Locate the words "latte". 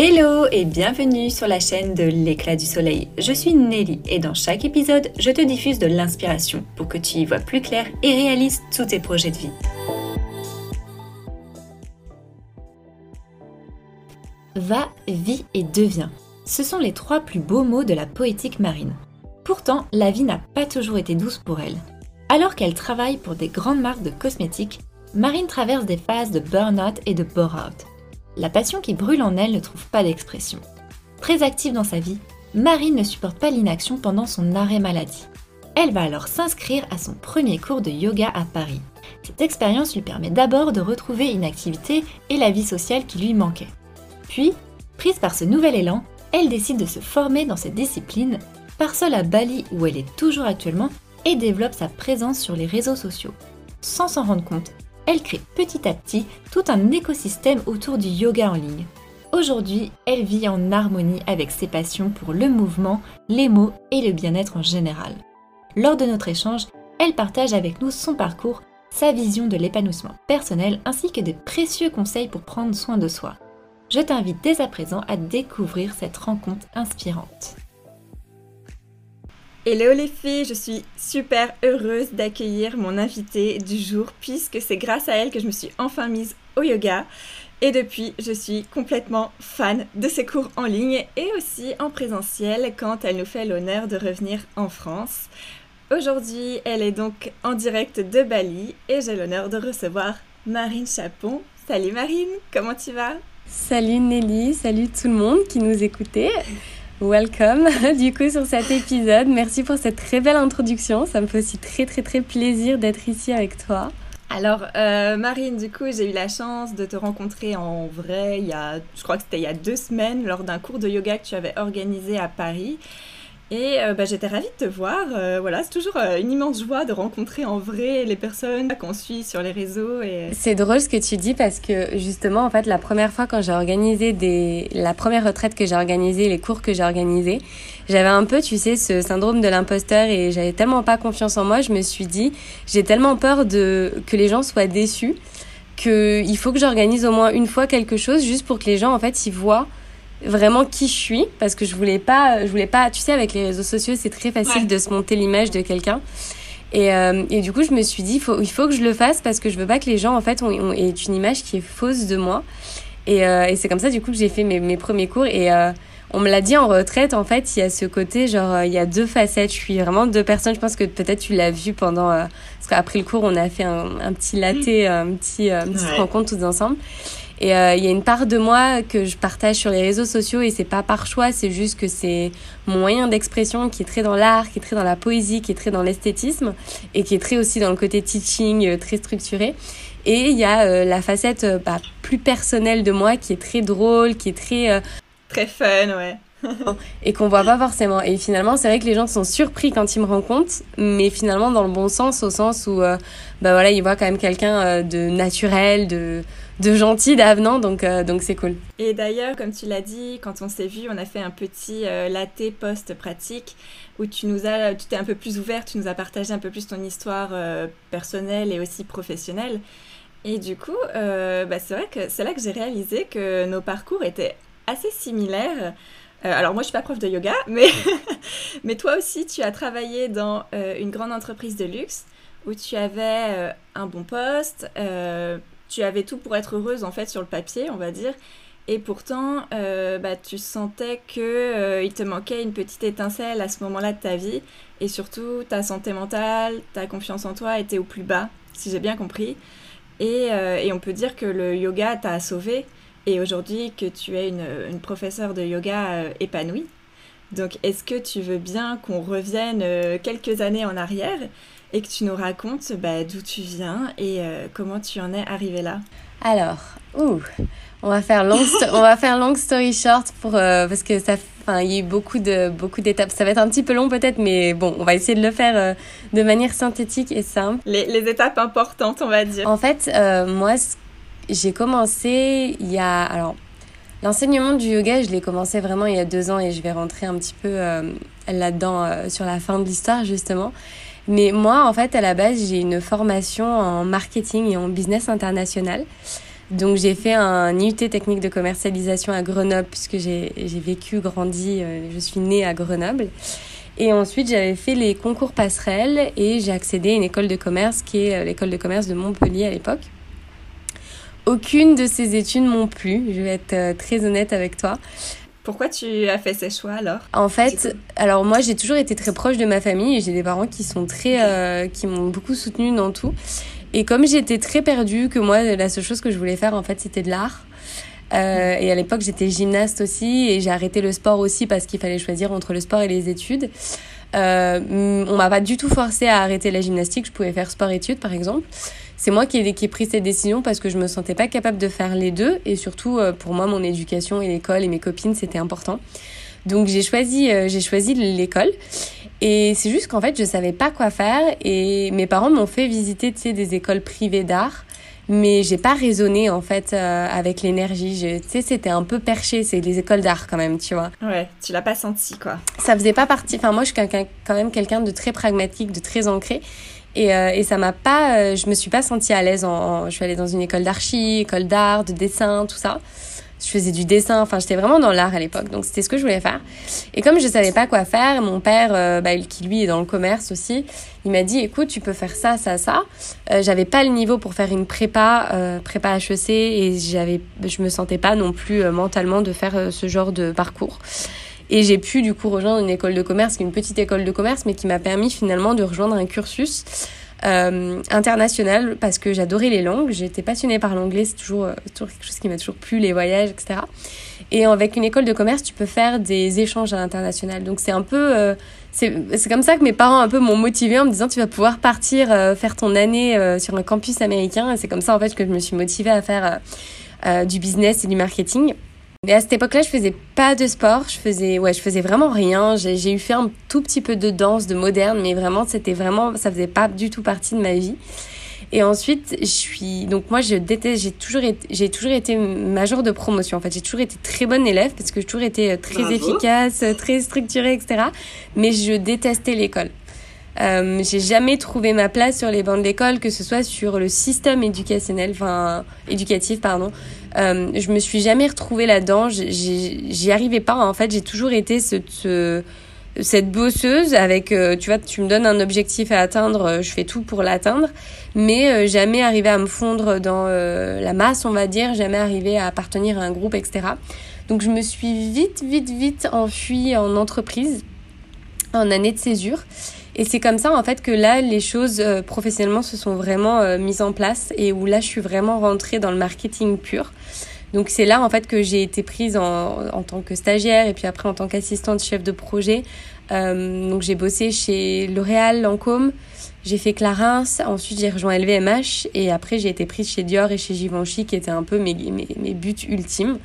174.40-174.56, 212.08-212.50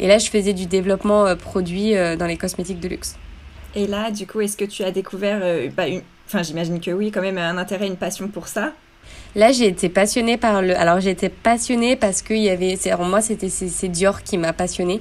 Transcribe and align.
Et 0.00 0.08
là 0.08 0.18
je 0.18 0.28
faisais 0.28 0.54
du 0.54 0.66
développement 0.66 1.36
produit 1.36 1.92
dans 2.18 2.26
les 2.26 2.36
cosmétiques 2.36 2.80
de 2.80 2.88
luxe. 2.88 3.16
Et 3.74 3.86
là, 3.86 4.10
du 4.10 4.26
coup, 4.26 4.40
est-ce 4.40 4.56
que 4.56 4.64
tu 4.64 4.82
as 4.82 4.90
découvert, 4.90 5.40
euh, 5.42 5.68
bah, 5.76 5.86
une... 5.86 6.02
enfin 6.26 6.42
j'imagine 6.42 6.80
que 6.80 6.90
oui, 6.90 7.10
quand 7.10 7.20
même 7.20 7.38
un 7.38 7.56
intérêt, 7.56 7.86
une 7.86 7.96
passion 7.96 8.28
pour 8.28 8.48
ça? 8.48 8.72
Là, 9.36 9.52
j'ai 9.52 9.68
été 9.68 9.88
passionnée 9.88 10.36
par 10.36 10.60
le. 10.60 10.76
Alors, 10.76 11.00
j'ai 11.00 11.10
été 11.10 11.28
passionnée 11.28 11.96
parce 11.96 12.22
qu'il 12.22 12.38
y 12.38 12.50
avait. 12.50 12.76
Alors, 12.86 13.06
moi, 13.06 13.20
c'était 13.20 13.48
c'est 13.48 13.88
Dior 13.88 14.22
qui 14.22 14.38
m'a 14.38 14.52
passionnée. 14.52 15.00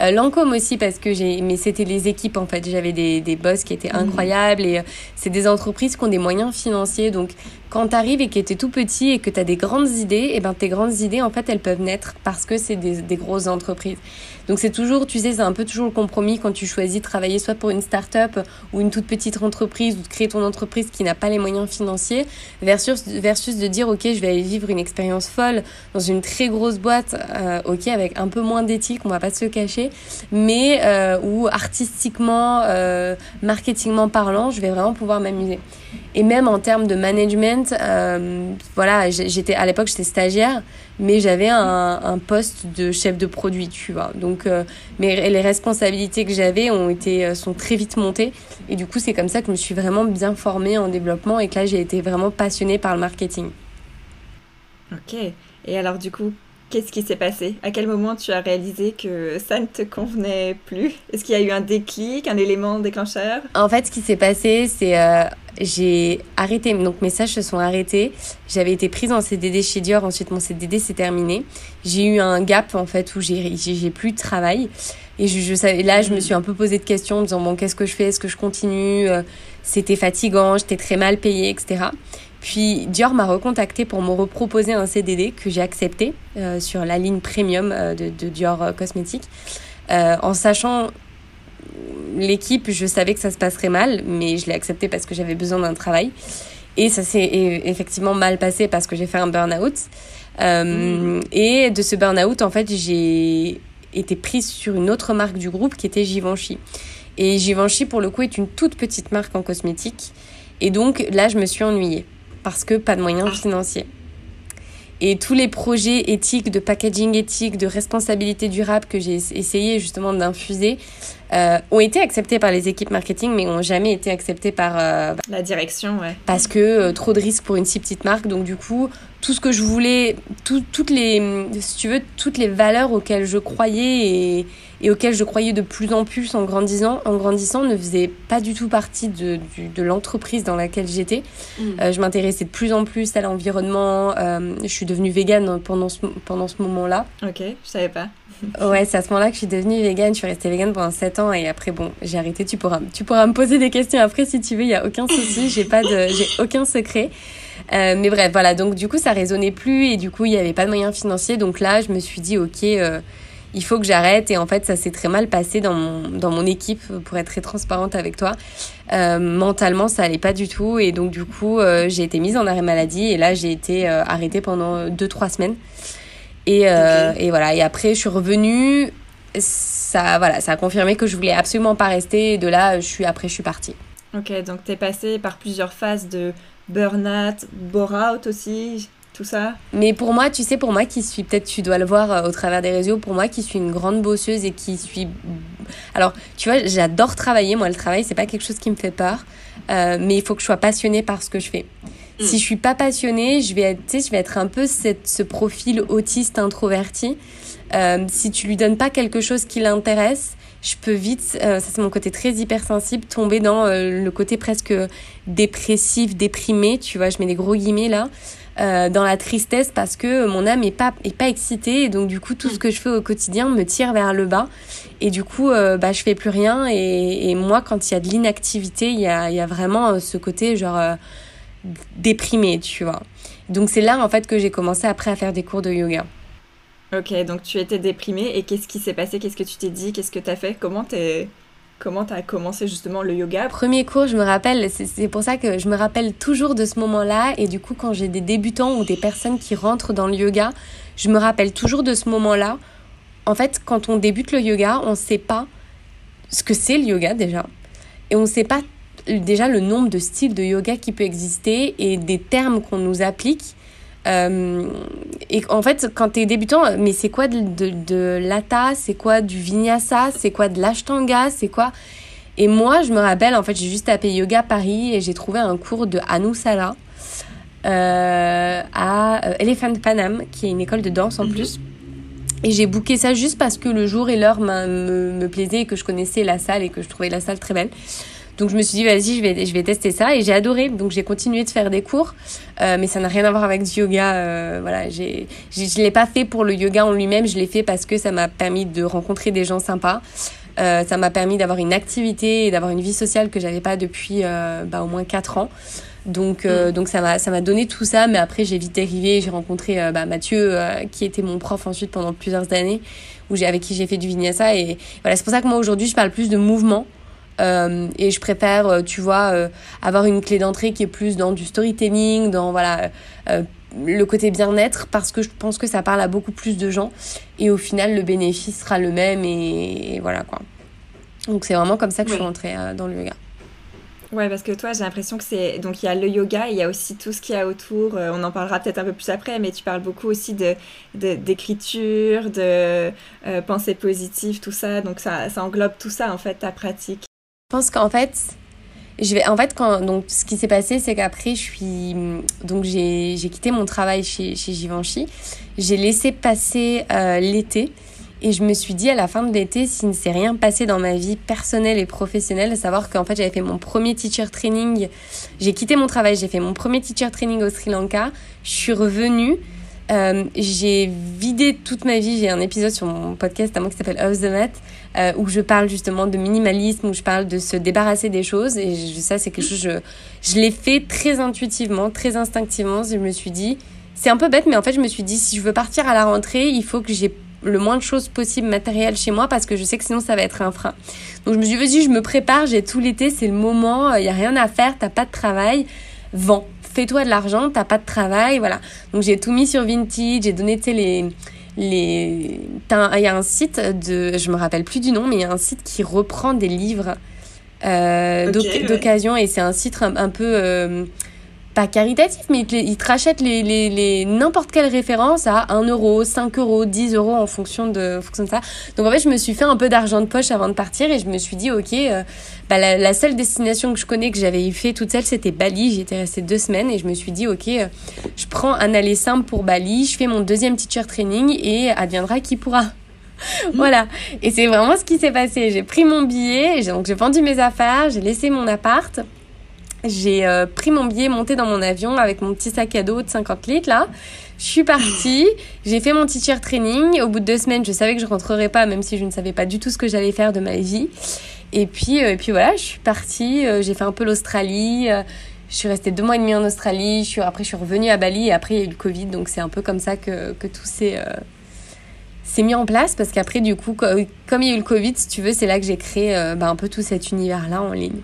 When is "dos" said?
442.82-443.02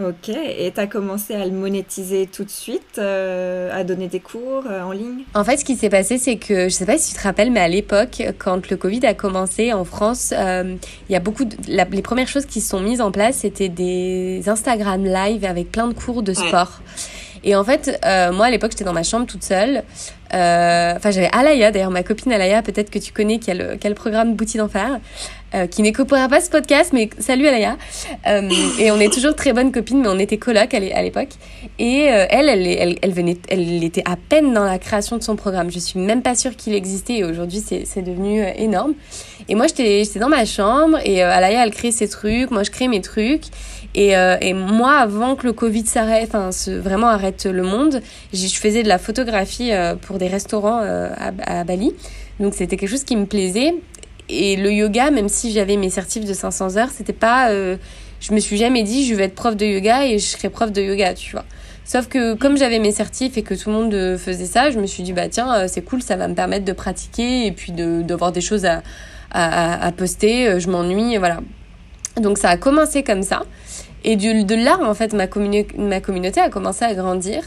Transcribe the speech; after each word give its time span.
Ok, 0.00 0.28
et 0.28 0.72
tu 0.74 0.80
as 0.80 0.88
commencé 0.88 1.34
à 1.34 1.44
le 1.44 1.52
monétiser 1.52 2.26
tout 2.26 2.42
de 2.42 2.50
suite, 2.50 2.98
euh, 2.98 3.70
à 3.72 3.84
donner 3.84 4.08
des 4.08 4.18
cours 4.18 4.64
euh, 4.68 4.82
en 4.82 4.90
ligne? 4.90 5.22
En 5.34 5.44
fait, 5.44 5.56
ce 5.56 5.64
qui 5.64 5.76
s'est 5.76 5.88
passé, 5.88 6.18
c'est 6.18 6.34
que, 6.34 6.64
je 6.64 6.70
sais 6.70 6.84
pas 6.84 6.98
si 6.98 7.12
tu 7.12 7.18
te 7.18 7.22
rappelles, 7.22 7.52
mais 7.52 7.60
à 7.60 7.68
l'époque, 7.68 8.20
quand 8.38 8.68
le 8.68 8.76
Covid 8.76 9.06
a 9.06 9.14
commencé 9.14 9.72
en 9.72 9.84
France, 9.84 10.34
euh, 10.36 10.74
il 11.08 11.12
y 11.12 11.16
a 11.16 11.20
beaucoup 11.20 11.44
de... 11.44 11.56
les 11.68 12.02
premières 12.02 12.26
choses 12.26 12.44
qui 12.44 12.60
se 12.60 12.70
sont 12.70 12.80
mises 12.80 13.00
en 13.00 13.12
place, 13.12 13.36
c'était 13.36 13.68
des 13.68 14.48
Instagram 14.48 15.04
live 15.04 15.44
avec 15.44 15.70
plein 15.70 15.86
de 15.86 15.94
cours 15.94 16.24
de 16.24 16.32
sport. 16.32 16.80
Et 17.44 17.54
en 17.54 17.62
fait, 17.62 18.00
moi, 18.32 18.46
à 18.46 18.50
l'époque, 18.50 18.72
j'étais 18.72 18.84
dans 18.84 18.94
ma 18.94 19.02
chambre 19.02 19.26
toute 19.26 19.44
seule. 19.44 19.84
Enfin, 20.30 21.10
j'avais 21.10 21.28
Alaya, 21.30 21.70
d'ailleurs, 21.70 21.90
ma 21.90 22.02
copine 22.02 22.32
Alaya, 22.32 22.62
peut-être 22.62 22.90
que 22.90 22.98
tu 22.98 23.12
connais, 23.12 23.38
qui 23.38 23.50
a 23.50 23.54
le, 23.54 23.76
qui 23.76 23.86
a 23.86 23.90
le 23.90 23.94
programme 23.94 24.34
Bouti 24.34 24.56
d'enfer. 24.56 24.98
Euh, 25.54 25.68
qui 25.68 25.82
n'écoutera 25.82 26.28
pas 26.28 26.40
ce 26.40 26.50
podcast, 26.50 26.90
mais 26.92 27.10
salut 27.20 27.46
Alaya. 27.46 27.76
Euh, 28.26 28.50
et 28.80 28.90
on 28.90 28.98
est 28.98 29.12
toujours 29.12 29.36
très 29.36 29.52
bonnes 29.52 29.70
copines, 29.70 30.00
mais 30.00 30.08
on 30.08 30.18
était 30.18 30.36
coloc 30.36 30.74
à 30.74 30.80
l'époque. 30.80 31.28
Et 31.78 32.08
euh, 32.10 32.26
elle, 32.28 32.48
elle, 32.48 32.98
elle, 33.00 33.12
venait, 33.12 33.36
elle 33.48 33.84
était 33.84 34.02
à 34.04 34.16
peine 34.16 34.52
dans 34.52 34.64
la 34.64 34.80
création 34.80 35.16
de 35.16 35.22
son 35.22 35.36
programme. 35.36 35.70
Je 35.70 35.78
suis 35.78 36.00
même 36.00 36.22
pas 36.22 36.34
sûre 36.34 36.56
qu'il 36.56 36.74
existait 36.74 37.18
et 37.18 37.24
aujourd'hui 37.24 37.60
c'est 37.60 38.02
devenu 38.02 38.44
énorme. 38.56 38.94
Et 39.48 39.54
moi 39.54 39.66
j'étais 39.68 40.18
dans 40.18 40.28
ma 40.28 40.44
chambre 40.44 40.98
et 41.04 41.22
Alaya 41.22 41.64
elle 41.64 41.72
crée 41.72 41.92
ses 41.92 42.08
trucs, 42.08 42.50
moi 42.50 42.64
je 42.64 42.72
crée 42.72 42.88
mes 42.88 43.00
trucs. 43.00 43.44
Et, 43.94 44.14
et 44.40 44.54
moi 44.54 44.96
avant 44.96 45.36
que 45.36 45.46
le 45.46 45.52
Covid 45.52 45.86
s'arrête, 45.86 46.34
enfin 46.34 46.50
vraiment 46.80 47.08
arrête 47.08 47.46
le 47.46 47.62
monde, 47.62 48.02
je 48.32 48.46
faisais 48.48 48.82
de 48.82 48.88
la 48.88 48.98
photographie 48.98 49.70
pour 50.02 50.18
des 50.18 50.26
restaurants 50.26 50.80
à 50.80 51.64
Bali. 51.64 51.92
Donc 52.40 52.54
c'était 52.54 52.76
quelque 52.76 52.90
chose 52.90 53.04
qui 53.04 53.16
me 53.16 53.26
plaisait 53.26 53.74
et 54.28 54.56
le 54.56 54.72
yoga, 54.72 55.10
même 55.10 55.28
si 55.28 55.52
j'avais 55.52 55.76
mes 55.76 55.90
certifs 55.90 56.24
de 56.24 56.32
500 56.32 56.76
heures, 56.76 56.90
c'était 56.90 57.12
pas. 57.12 57.50
Euh, 57.50 57.76
je 58.20 58.32
me 58.32 58.40
suis 58.40 58.56
jamais 58.56 58.82
dit 58.82 59.06
je 59.06 59.14
vais 59.14 59.24
être 59.24 59.34
prof 59.34 59.54
de 59.54 59.66
yoga 59.66 60.06
et 60.06 60.18
je 60.18 60.24
serai 60.24 60.48
prof 60.48 60.72
de 60.72 60.80
yoga, 60.80 61.14
tu 61.14 61.32
vois. 61.32 61.44
Sauf 61.84 62.08
que 62.08 62.32
comme 62.32 62.56
j'avais 62.56 62.78
mes 62.78 62.92
certifs 62.92 63.36
et 63.36 63.42
que 63.42 63.52
tout 63.52 63.68
le 63.68 63.76
monde 63.76 63.94
euh, 63.94 64.16
faisait 64.16 64.46
ça, 64.46 64.70
je 64.70 64.78
me 64.78 64.86
suis 64.86 65.02
dit 65.02 65.12
bah 65.12 65.28
tiens, 65.28 65.54
euh, 65.54 65.66
c'est 65.68 65.82
cool, 65.82 66.00
ça 66.00 66.16
va 66.16 66.26
me 66.28 66.34
permettre 66.34 66.64
de 66.64 66.72
pratiquer 66.72 67.46
et 67.46 67.52
puis 67.52 67.72
d'avoir 67.72 68.32
des 68.32 68.40
choses 68.40 68.64
à, 68.64 68.82
à, 69.30 69.92
poster. 69.92 70.58
Je 70.58 70.70
m'ennuie, 70.70 71.18
voilà. 71.18 71.40
Donc 72.18 72.38
ça 72.38 72.48
a 72.48 72.56
commencé 72.56 73.02
comme 73.02 73.22
ça. 73.22 73.42
Et 74.04 74.16
de, 74.16 74.42
de 74.42 74.54
là, 74.54 74.78
en 74.82 74.94
fait, 74.94 75.12
ma, 75.12 75.26
ma 75.76 76.00
communauté 76.00 76.40
a 76.40 76.48
commencé 76.48 76.84
à 76.84 76.94
grandir. 76.94 77.42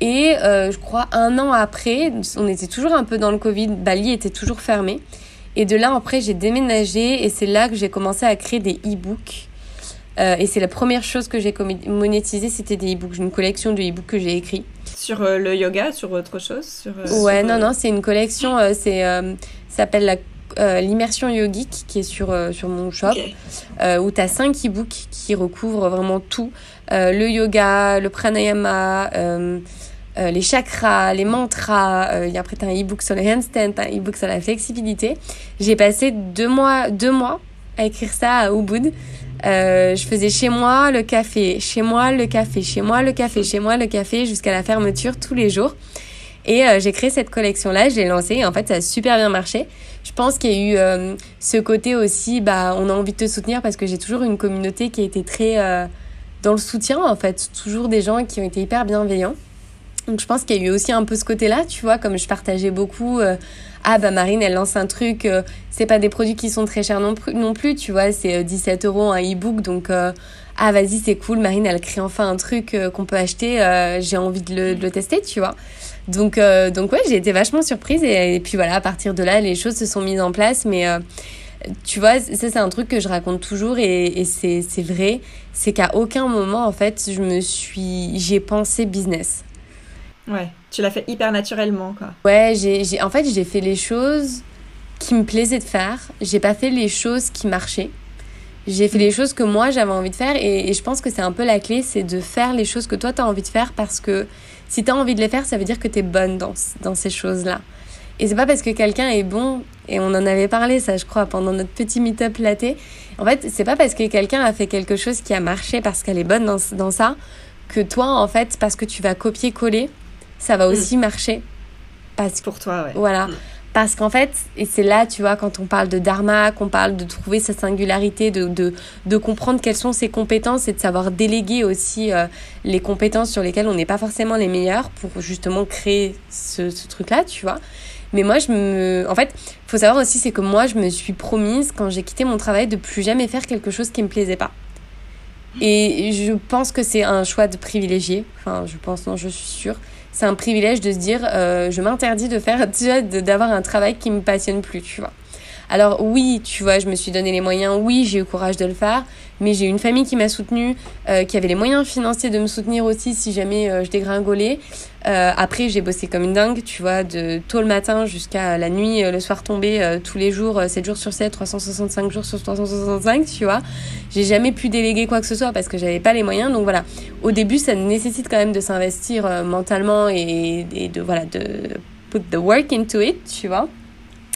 Et 0.00 0.34
je 0.40 0.78
crois 0.78 1.06
un 1.12 1.38
an 1.38 1.52
après, 1.52 2.12
on 2.36 2.48
était 2.48 2.66
toujours 2.66 2.94
un 2.94 3.04
peu 3.04 3.18
dans 3.18 3.30
le 3.30 3.38
Covid, 3.38 3.68
Bali 3.68 4.10
était 4.10 4.30
toujours 4.30 4.60
fermé. 4.60 5.00
Et 5.58 5.64
de 5.64 5.74
là, 5.74 5.92
après, 5.92 6.20
j'ai 6.20 6.34
déménagé 6.34 7.24
et 7.24 7.28
c'est 7.28 7.44
là 7.44 7.68
que 7.68 7.74
j'ai 7.74 7.88
commencé 7.90 8.24
à 8.24 8.36
créer 8.36 8.60
des 8.60 8.80
e-books. 8.86 9.48
Euh, 10.20 10.36
et 10.38 10.46
c'est 10.46 10.60
la 10.60 10.68
première 10.68 11.02
chose 11.02 11.26
que 11.26 11.40
j'ai 11.40 11.52
monétisé, 11.88 12.48
c'était 12.48 12.76
des 12.76 12.94
e-books, 12.94 13.16
une 13.16 13.32
collection 13.32 13.72
de 13.72 13.82
e-books 13.82 14.06
que 14.06 14.18
j'ai 14.20 14.36
écrit. 14.36 14.64
Sur 14.84 15.20
euh, 15.22 15.36
le 15.36 15.56
yoga, 15.56 15.90
sur 15.90 16.12
autre 16.12 16.38
chose 16.38 16.64
sur, 16.64 16.92
euh, 16.96 17.22
Ouais, 17.22 17.42
non, 17.42 17.58
non, 17.58 17.72
c'est 17.72 17.88
une 17.88 18.02
collection, 18.02 18.56
c'est 18.72 19.02
s'appelle 19.68 20.20
l'immersion 20.56 21.28
yogique 21.28 21.84
qui 21.88 22.00
est 22.00 22.04
sur, 22.04 22.32
sur 22.52 22.68
mon 22.68 22.92
shop, 22.92 23.14
où 24.00 24.10
tu 24.12 24.20
as 24.20 24.28
cinq 24.28 24.54
e-books 24.64 25.08
qui 25.10 25.34
recouvrent 25.34 25.88
vraiment 25.88 26.20
tout. 26.20 26.52
le 26.90 27.28
yoga, 27.28 27.98
le 27.98 28.10
pranayama, 28.10 29.10
euh, 30.18 30.30
les 30.30 30.42
chakras, 30.42 31.14
les 31.14 31.24
mantras. 31.24 32.12
Euh, 32.14 32.30
après, 32.36 32.56
tu 32.56 32.64
as 32.64 32.68
un 32.68 32.74
e-book 32.74 33.02
sur 33.02 33.14
le 33.14 33.22
handstand, 33.22 33.72
un 33.76 33.96
e-book 33.96 34.16
sur 34.16 34.26
la 34.26 34.40
flexibilité. 34.40 35.16
J'ai 35.60 35.76
passé 35.76 36.10
deux 36.10 36.48
mois, 36.48 36.90
deux 36.90 37.12
mois 37.12 37.40
à 37.76 37.84
écrire 37.84 38.12
ça 38.12 38.38
à 38.38 38.52
Ubud. 38.52 38.92
Euh, 39.46 39.94
je 39.94 40.06
faisais 40.06 40.30
chez 40.30 40.48
moi 40.48 40.90
le 40.90 41.02
café, 41.02 41.60
chez 41.60 41.82
moi 41.82 42.10
le 42.10 42.26
café, 42.26 42.62
chez 42.62 42.80
moi 42.80 43.02
le 43.02 43.12
café, 43.12 43.44
chez 43.44 43.60
moi 43.60 43.76
le 43.76 43.86
café, 43.86 44.26
jusqu'à 44.26 44.50
la 44.50 44.64
fermeture 44.64 45.16
tous 45.16 45.34
les 45.34 45.50
jours. 45.50 45.76
Et 46.44 46.66
euh, 46.66 46.80
j'ai 46.80 46.90
créé 46.90 47.10
cette 47.10 47.30
collection-là, 47.30 47.88
je 47.88 47.96
l'ai 47.96 48.06
lancée 48.06 48.36
et 48.36 48.44
en 48.44 48.52
fait 48.52 48.66
ça 48.66 48.74
a 48.74 48.80
super 48.80 49.16
bien 49.16 49.28
marché. 49.28 49.68
Je 50.02 50.12
pense 50.12 50.38
qu'il 50.38 50.50
y 50.50 50.78
a 50.78 50.96
eu 50.96 51.16
ce 51.38 51.58
côté 51.58 51.94
aussi, 51.94 52.40
bah, 52.40 52.74
on 52.78 52.88
a 52.88 52.92
envie 52.94 53.12
de 53.12 53.18
te 53.18 53.26
soutenir 53.28 53.60
parce 53.60 53.76
que 53.76 53.86
j'ai 53.86 53.98
toujours 53.98 54.22
une 54.22 54.38
communauté 54.38 54.88
qui 54.88 55.02
a 55.02 55.04
été 55.04 55.22
très 55.22 55.56
dans 56.42 56.52
le 56.52 56.58
soutien 56.58 56.98
en 57.02 57.14
fait, 57.14 57.50
toujours 57.62 57.88
des 57.88 58.00
gens 58.00 58.24
qui 58.24 58.40
ont 58.40 58.44
été 58.44 58.62
hyper 58.62 58.86
bienveillants. 58.86 59.34
Donc 60.08 60.20
je 60.20 60.26
pense 60.26 60.44
qu'il 60.44 60.56
y 60.56 60.64
a 60.64 60.68
eu 60.68 60.70
aussi 60.70 60.90
un 60.90 61.04
peu 61.04 61.16
ce 61.16 61.24
côté-là, 61.24 61.64
tu 61.68 61.82
vois, 61.82 61.98
comme 61.98 62.16
je 62.16 62.26
partageais 62.26 62.70
beaucoup. 62.70 63.20
Euh, 63.20 63.36
ah 63.84 63.98
bah 63.98 64.10
Marine, 64.10 64.42
elle 64.42 64.54
lance 64.54 64.74
un 64.74 64.86
truc, 64.86 65.26
euh, 65.26 65.42
c'est 65.70 65.84
pas 65.84 65.98
des 65.98 66.08
produits 66.08 66.34
qui 66.34 66.48
sont 66.48 66.64
très 66.64 66.82
chers 66.82 66.98
non, 66.98 67.14
non 67.34 67.52
plus 67.52 67.74
tu 67.74 67.92
vois, 67.92 68.10
c'est 68.10 68.42
17 68.42 68.84
euh, 68.84 68.88
euros 68.88 69.12
un 69.12 69.20
e-book, 69.20 69.60
donc 69.60 69.90
ah 69.90 70.72
vas-y 70.72 70.98
c'est 70.98 71.14
cool, 71.16 71.38
Marine 71.38 71.66
elle 71.66 71.80
crée 71.80 72.00
enfin 72.00 72.28
un 72.28 72.36
truc 72.36 72.74
qu'on 72.94 73.04
peut 73.04 73.16
acheter, 73.16 73.98
j'ai 74.00 74.16
envie 74.16 74.42
de 74.42 74.54
le, 74.54 74.74
de 74.74 74.82
le, 74.82 74.90
tester, 74.90 75.20
tu 75.20 75.40
vois. 75.40 75.54
Donc, 76.08 76.40
donc 76.74 76.90
ouais, 76.90 77.02
j'ai 77.08 77.16
été 77.16 77.32
vachement 77.32 77.62
surprise 77.62 78.02
et, 78.02 78.40
puis 78.42 78.56
voilà, 78.56 78.74
à 78.74 78.80
partir 78.80 79.14
de 79.14 79.22
là, 79.22 79.40
les 79.40 79.54
choses 79.54 79.76
se 79.76 79.86
sont 79.86 80.00
mises 80.00 80.20
en 80.20 80.32
place, 80.32 80.64
mais 80.64 80.86
tu 81.84 82.00
vois, 82.00 82.18
ça 82.18 82.50
c'est 82.50 82.56
un 82.56 82.68
truc 82.70 82.88
que 82.88 82.98
je 82.98 83.08
raconte 83.08 83.40
toujours 83.40 83.78
et, 83.78 84.06
et 84.06 84.24
c'est 84.24 84.82
vrai, 84.82 85.20
c'est 85.52 85.72
qu'à 85.72 85.94
aucun 85.94 86.26
moment 86.26 86.66
en 86.66 86.72
fait, 86.72 87.10
je 87.12 87.20
me 87.20 87.40
suis, 87.40 88.18
j'ai 88.18 88.40
pensé 88.40 88.86
business. 88.86 89.44
Ouais, 90.28 90.48
tu 90.70 90.82
l'as 90.82 90.90
fait 90.90 91.04
hyper 91.08 91.32
naturellement, 91.32 91.94
quoi. 91.96 92.08
Ouais, 92.24 92.52
j'ai, 92.54 93.02
en 93.02 93.10
fait, 93.10 93.24
j'ai 93.24 93.44
fait 93.44 93.60
les 93.60 93.76
choses 93.76 94.42
qui 94.98 95.14
me 95.14 95.24
plaisaient 95.24 95.58
de 95.58 95.64
faire. 95.64 95.98
J'ai 96.20 96.40
pas 96.40 96.54
fait 96.54 96.70
les 96.70 96.88
choses 96.88 97.30
qui 97.30 97.46
marchaient. 97.46 97.90
J'ai 98.66 98.88
fait 98.88 98.98
les 98.98 99.10
choses 99.10 99.32
que 99.32 99.42
moi 99.42 99.70
j'avais 99.70 99.92
envie 99.92 100.10
de 100.10 100.14
faire 100.14 100.36
et, 100.36 100.74
je 100.74 100.82
pense 100.82 101.00
que 101.00 101.08
c'est 101.08 101.22
un 101.22 101.32
peu 101.32 101.42
la 101.42 101.58
clé, 101.58 101.80
c'est 101.80 102.02
de 102.02 102.20
faire 102.20 102.52
les 102.52 102.66
choses 102.66 102.86
que 102.86 102.96
toi 102.96 103.14
tu 103.14 103.22
as 103.22 103.26
envie 103.26 103.40
de 103.40 103.48
faire 103.48 103.72
parce 103.72 103.98
que 103.98 104.26
si 104.68 104.84
tu 104.84 104.90
as 104.90 104.96
envie 104.96 105.14
de 105.14 105.20
les 105.20 105.30
faire, 105.30 105.46
ça 105.46 105.56
veut 105.56 105.64
dire 105.64 105.78
que 105.78 105.88
tu 105.88 106.00
es 106.00 106.02
bonne 106.02 106.36
dans, 106.36 106.52
dans 106.82 106.94
ces 106.94 107.08
choses-là. 107.08 107.62
Et 108.18 108.26
c'est 108.26 108.34
pas 108.34 108.44
parce 108.44 108.60
que 108.60 108.68
quelqu'un 108.68 109.08
est 109.08 109.22
bon, 109.22 109.62
et 109.88 110.00
on 110.00 110.08
en 110.08 110.26
avait 110.26 110.48
parlé 110.48 110.80
ça 110.80 110.98
je 110.98 111.06
crois 111.06 111.24
pendant 111.24 111.52
notre 111.52 111.70
petit 111.70 111.98
meet-up 111.98 112.36
laté, 112.36 112.76
en 113.16 113.24
fait 113.24 113.46
c'est 113.50 113.64
pas 113.64 113.76
parce 113.76 113.94
que 113.94 114.06
quelqu'un 114.06 114.42
a 114.42 114.52
fait 114.52 114.66
quelque 114.66 114.96
chose 114.96 115.22
qui 115.22 115.32
a 115.32 115.40
marché 115.40 115.80
parce 115.80 116.02
qu'elle 116.02 116.18
est 116.18 116.24
bonne 116.24 116.44
dans, 116.44 116.58
dans 116.72 116.90
ça, 116.90 117.16
que 117.68 117.80
toi 117.80 118.20
en 118.20 118.28
fait 118.28 118.58
parce 118.60 118.76
que 118.76 118.84
tu 118.84 119.00
vas 119.00 119.14
copier-coller, 119.14 119.88
ça 120.38 120.56
va 120.56 120.68
mm. 120.68 120.72
aussi 120.72 120.96
marcher. 120.96 121.42
Parce 122.16 122.40
pour 122.40 122.58
toi, 122.58 122.84
ouais. 122.84 122.92
Voilà. 122.94 123.28
Mm. 123.28 123.34
Parce 123.74 123.94
qu'en 123.94 124.10
fait, 124.10 124.30
et 124.56 124.64
c'est 124.64 124.82
là, 124.82 125.06
tu 125.06 125.22
vois, 125.22 125.36
quand 125.36 125.60
on 125.60 125.66
parle 125.66 125.88
de 125.88 125.98
dharma, 125.98 126.50
qu'on 126.52 126.68
parle 126.68 126.96
de 126.96 127.04
trouver 127.04 127.38
sa 127.38 127.52
singularité, 127.52 128.30
de, 128.30 128.48
de, 128.48 128.74
de, 129.06 129.16
comprendre 129.18 129.60
quelles 129.60 129.76
sont 129.76 129.92
ses 129.92 130.08
compétences 130.08 130.68
et 130.68 130.72
de 130.72 130.80
savoir 130.80 131.10
déléguer 131.10 131.64
aussi 131.64 132.10
euh, 132.10 132.26
les 132.64 132.80
compétences 132.80 133.30
sur 133.30 133.42
lesquelles 133.42 133.68
on 133.68 133.74
n'est 133.74 133.86
pas 133.86 133.98
forcément 133.98 134.36
les 134.36 134.48
meilleurs 134.48 134.90
pour 134.90 135.20
justement 135.20 135.64
créer 135.64 136.16
ce, 136.30 136.70
ce 136.70 136.88
truc-là, 136.88 137.24
tu 137.24 137.42
vois. 137.44 137.58
Mais 138.12 138.22
moi, 138.22 138.38
je 138.38 138.50
me. 138.50 139.06
En 139.08 139.14
fait, 139.14 139.34
il 139.36 139.70
faut 139.70 139.78
savoir 139.78 140.02
aussi, 140.02 140.18
c'est 140.18 140.32
que 140.32 140.40
moi, 140.40 140.66
je 140.66 140.76
me 140.76 140.88
suis 140.88 141.12
promise, 141.12 141.72
quand 141.72 141.90
j'ai 141.90 142.02
quitté 142.02 142.24
mon 142.24 142.38
travail, 142.38 142.66
de 142.66 142.76
plus 142.76 143.02
jamais 143.02 143.28
faire 143.28 143.46
quelque 143.46 143.70
chose 143.70 143.90
qui 143.90 144.02
me 144.02 144.08
plaisait 144.08 144.36
pas. 144.36 144.50
Et 145.60 146.12
je 146.12 146.32
pense 146.32 146.72
que 146.72 146.82
c'est 146.82 147.02
un 147.02 147.24
choix 147.24 147.48
de 147.48 147.56
privilégié. 147.56 148.24
Enfin, 148.38 148.64
je 148.66 148.76
pense, 148.76 149.06
non, 149.06 149.16
je 149.16 149.28
suis 149.28 149.46
sûre. 149.46 149.76
C'est 150.18 150.26
un 150.26 150.34
privilège 150.34 150.80
de 150.80 150.90
se 150.90 150.98
dire, 150.98 151.20
euh, 151.32 151.70
je 151.70 151.80
m'interdis 151.80 152.28
de 152.28 152.40
faire, 152.40 152.66
d'avoir 152.66 153.52
un 153.52 153.62
travail 153.62 153.94
qui 153.94 154.10
me 154.10 154.20
passionne 154.20 154.62
plus, 154.62 154.82
tu 154.82 155.00
vois. 155.00 155.12
Alors 155.70 156.02
oui, 156.02 156.40
tu 156.42 156.62
vois, 156.62 156.78
je 156.78 156.88
me 156.88 156.94
suis 156.94 157.12
donné 157.12 157.30
les 157.30 157.42
moyens, 157.42 157.78
oui, 157.78 158.06
j'ai 158.06 158.20
eu 158.20 158.24
courage 158.24 158.56
de 158.56 158.64
le 158.64 158.72
faire, 158.72 159.04
mais 159.38 159.52
j'ai 159.52 159.66
une 159.66 159.78
famille 159.78 160.04
qui 160.04 160.16
m'a 160.16 160.30
soutenue, 160.30 160.76
euh, 161.10 161.24
qui 161.24 161.36
avait 161.36 161.48
les 161.48 161.54
moyens 161.54 161.86
financiers 161.86 162.30
de 162.30 162.38
me 162.38 162.46
soutenir 162.46 162.86
aussi 162.86 163.12
si 163.14 163.32
jamais 163.32 163.70
euh, 163.70 163.84
je 163.84 163.90
dégringolais. 163.90 164.60
Euh, 165.06 165.30
après, 165.36 165.68
j'ai 165.68 165.82
bossé 165.82 166.06
comme 166.06 166.22
une 166.22 166.32
dingue, 166.32 166.64
tu 166.64 166.80
vois, 166.80 167.04
de 167.04 167.40
tôt 167.48 167.60
le 167.60 167.66
matin 167.66 168.06
jusqu'à 168.06 168.56
la 168.56 168.70
nuit, 168.70 169.02
le 169.02 169.20
soir 169.20 169.42
tombé, 169.42 169.98
tous 170.02 170.16
les 170.16 170.32
jours, 170.32 170.60
7 170.66 170.84
jours 170.84 170.96
sur 170.96 171.12
7, 171.12 171.32
365 171.32 172.10
jours 172.10 172.24
sur 172.24 172.42
365, 172.42 173.26
tu 173.26 173.44
vois. 173.44 173.60
J'ai 174.10 174.24
jamais 174.24 174.52
pu 174.52 174.70
déléguer 174.70 175.06
quoi 175.06 175.20
que 175.20 175.26
ce 175.26 175.34
soit 175.34 175.52
parce 175.52 175.68
que 175.68 175.76
j'avais 175.76 176.00
pas 176.00 176.14
les 176.14 176.22
moyens. 176.22 176.50
Donc 176.50 176.64
voilà, 176.64 176.84
au 177.22 177.30
début, 177.30 177.58
ça 177.58 177.74
nécessite 177.74 178.28
quand 178.28 178.38
même 178.38 178.52
de 178.52 178.60
s'investir 178.60 179.44
mentalement 179.44 180.08
et, 180.08 180.66
et 180.74 180.88
de, 180.88 181.00
voilà, 181.00 181.26
de 181.26 181.78
put 182.10 182.20
the 182.30 182.36
work 182.36 182.72
into 182.72 183.00
it, 183.00 183.18
tu 183.24 183.48
vois. 183.48 183.68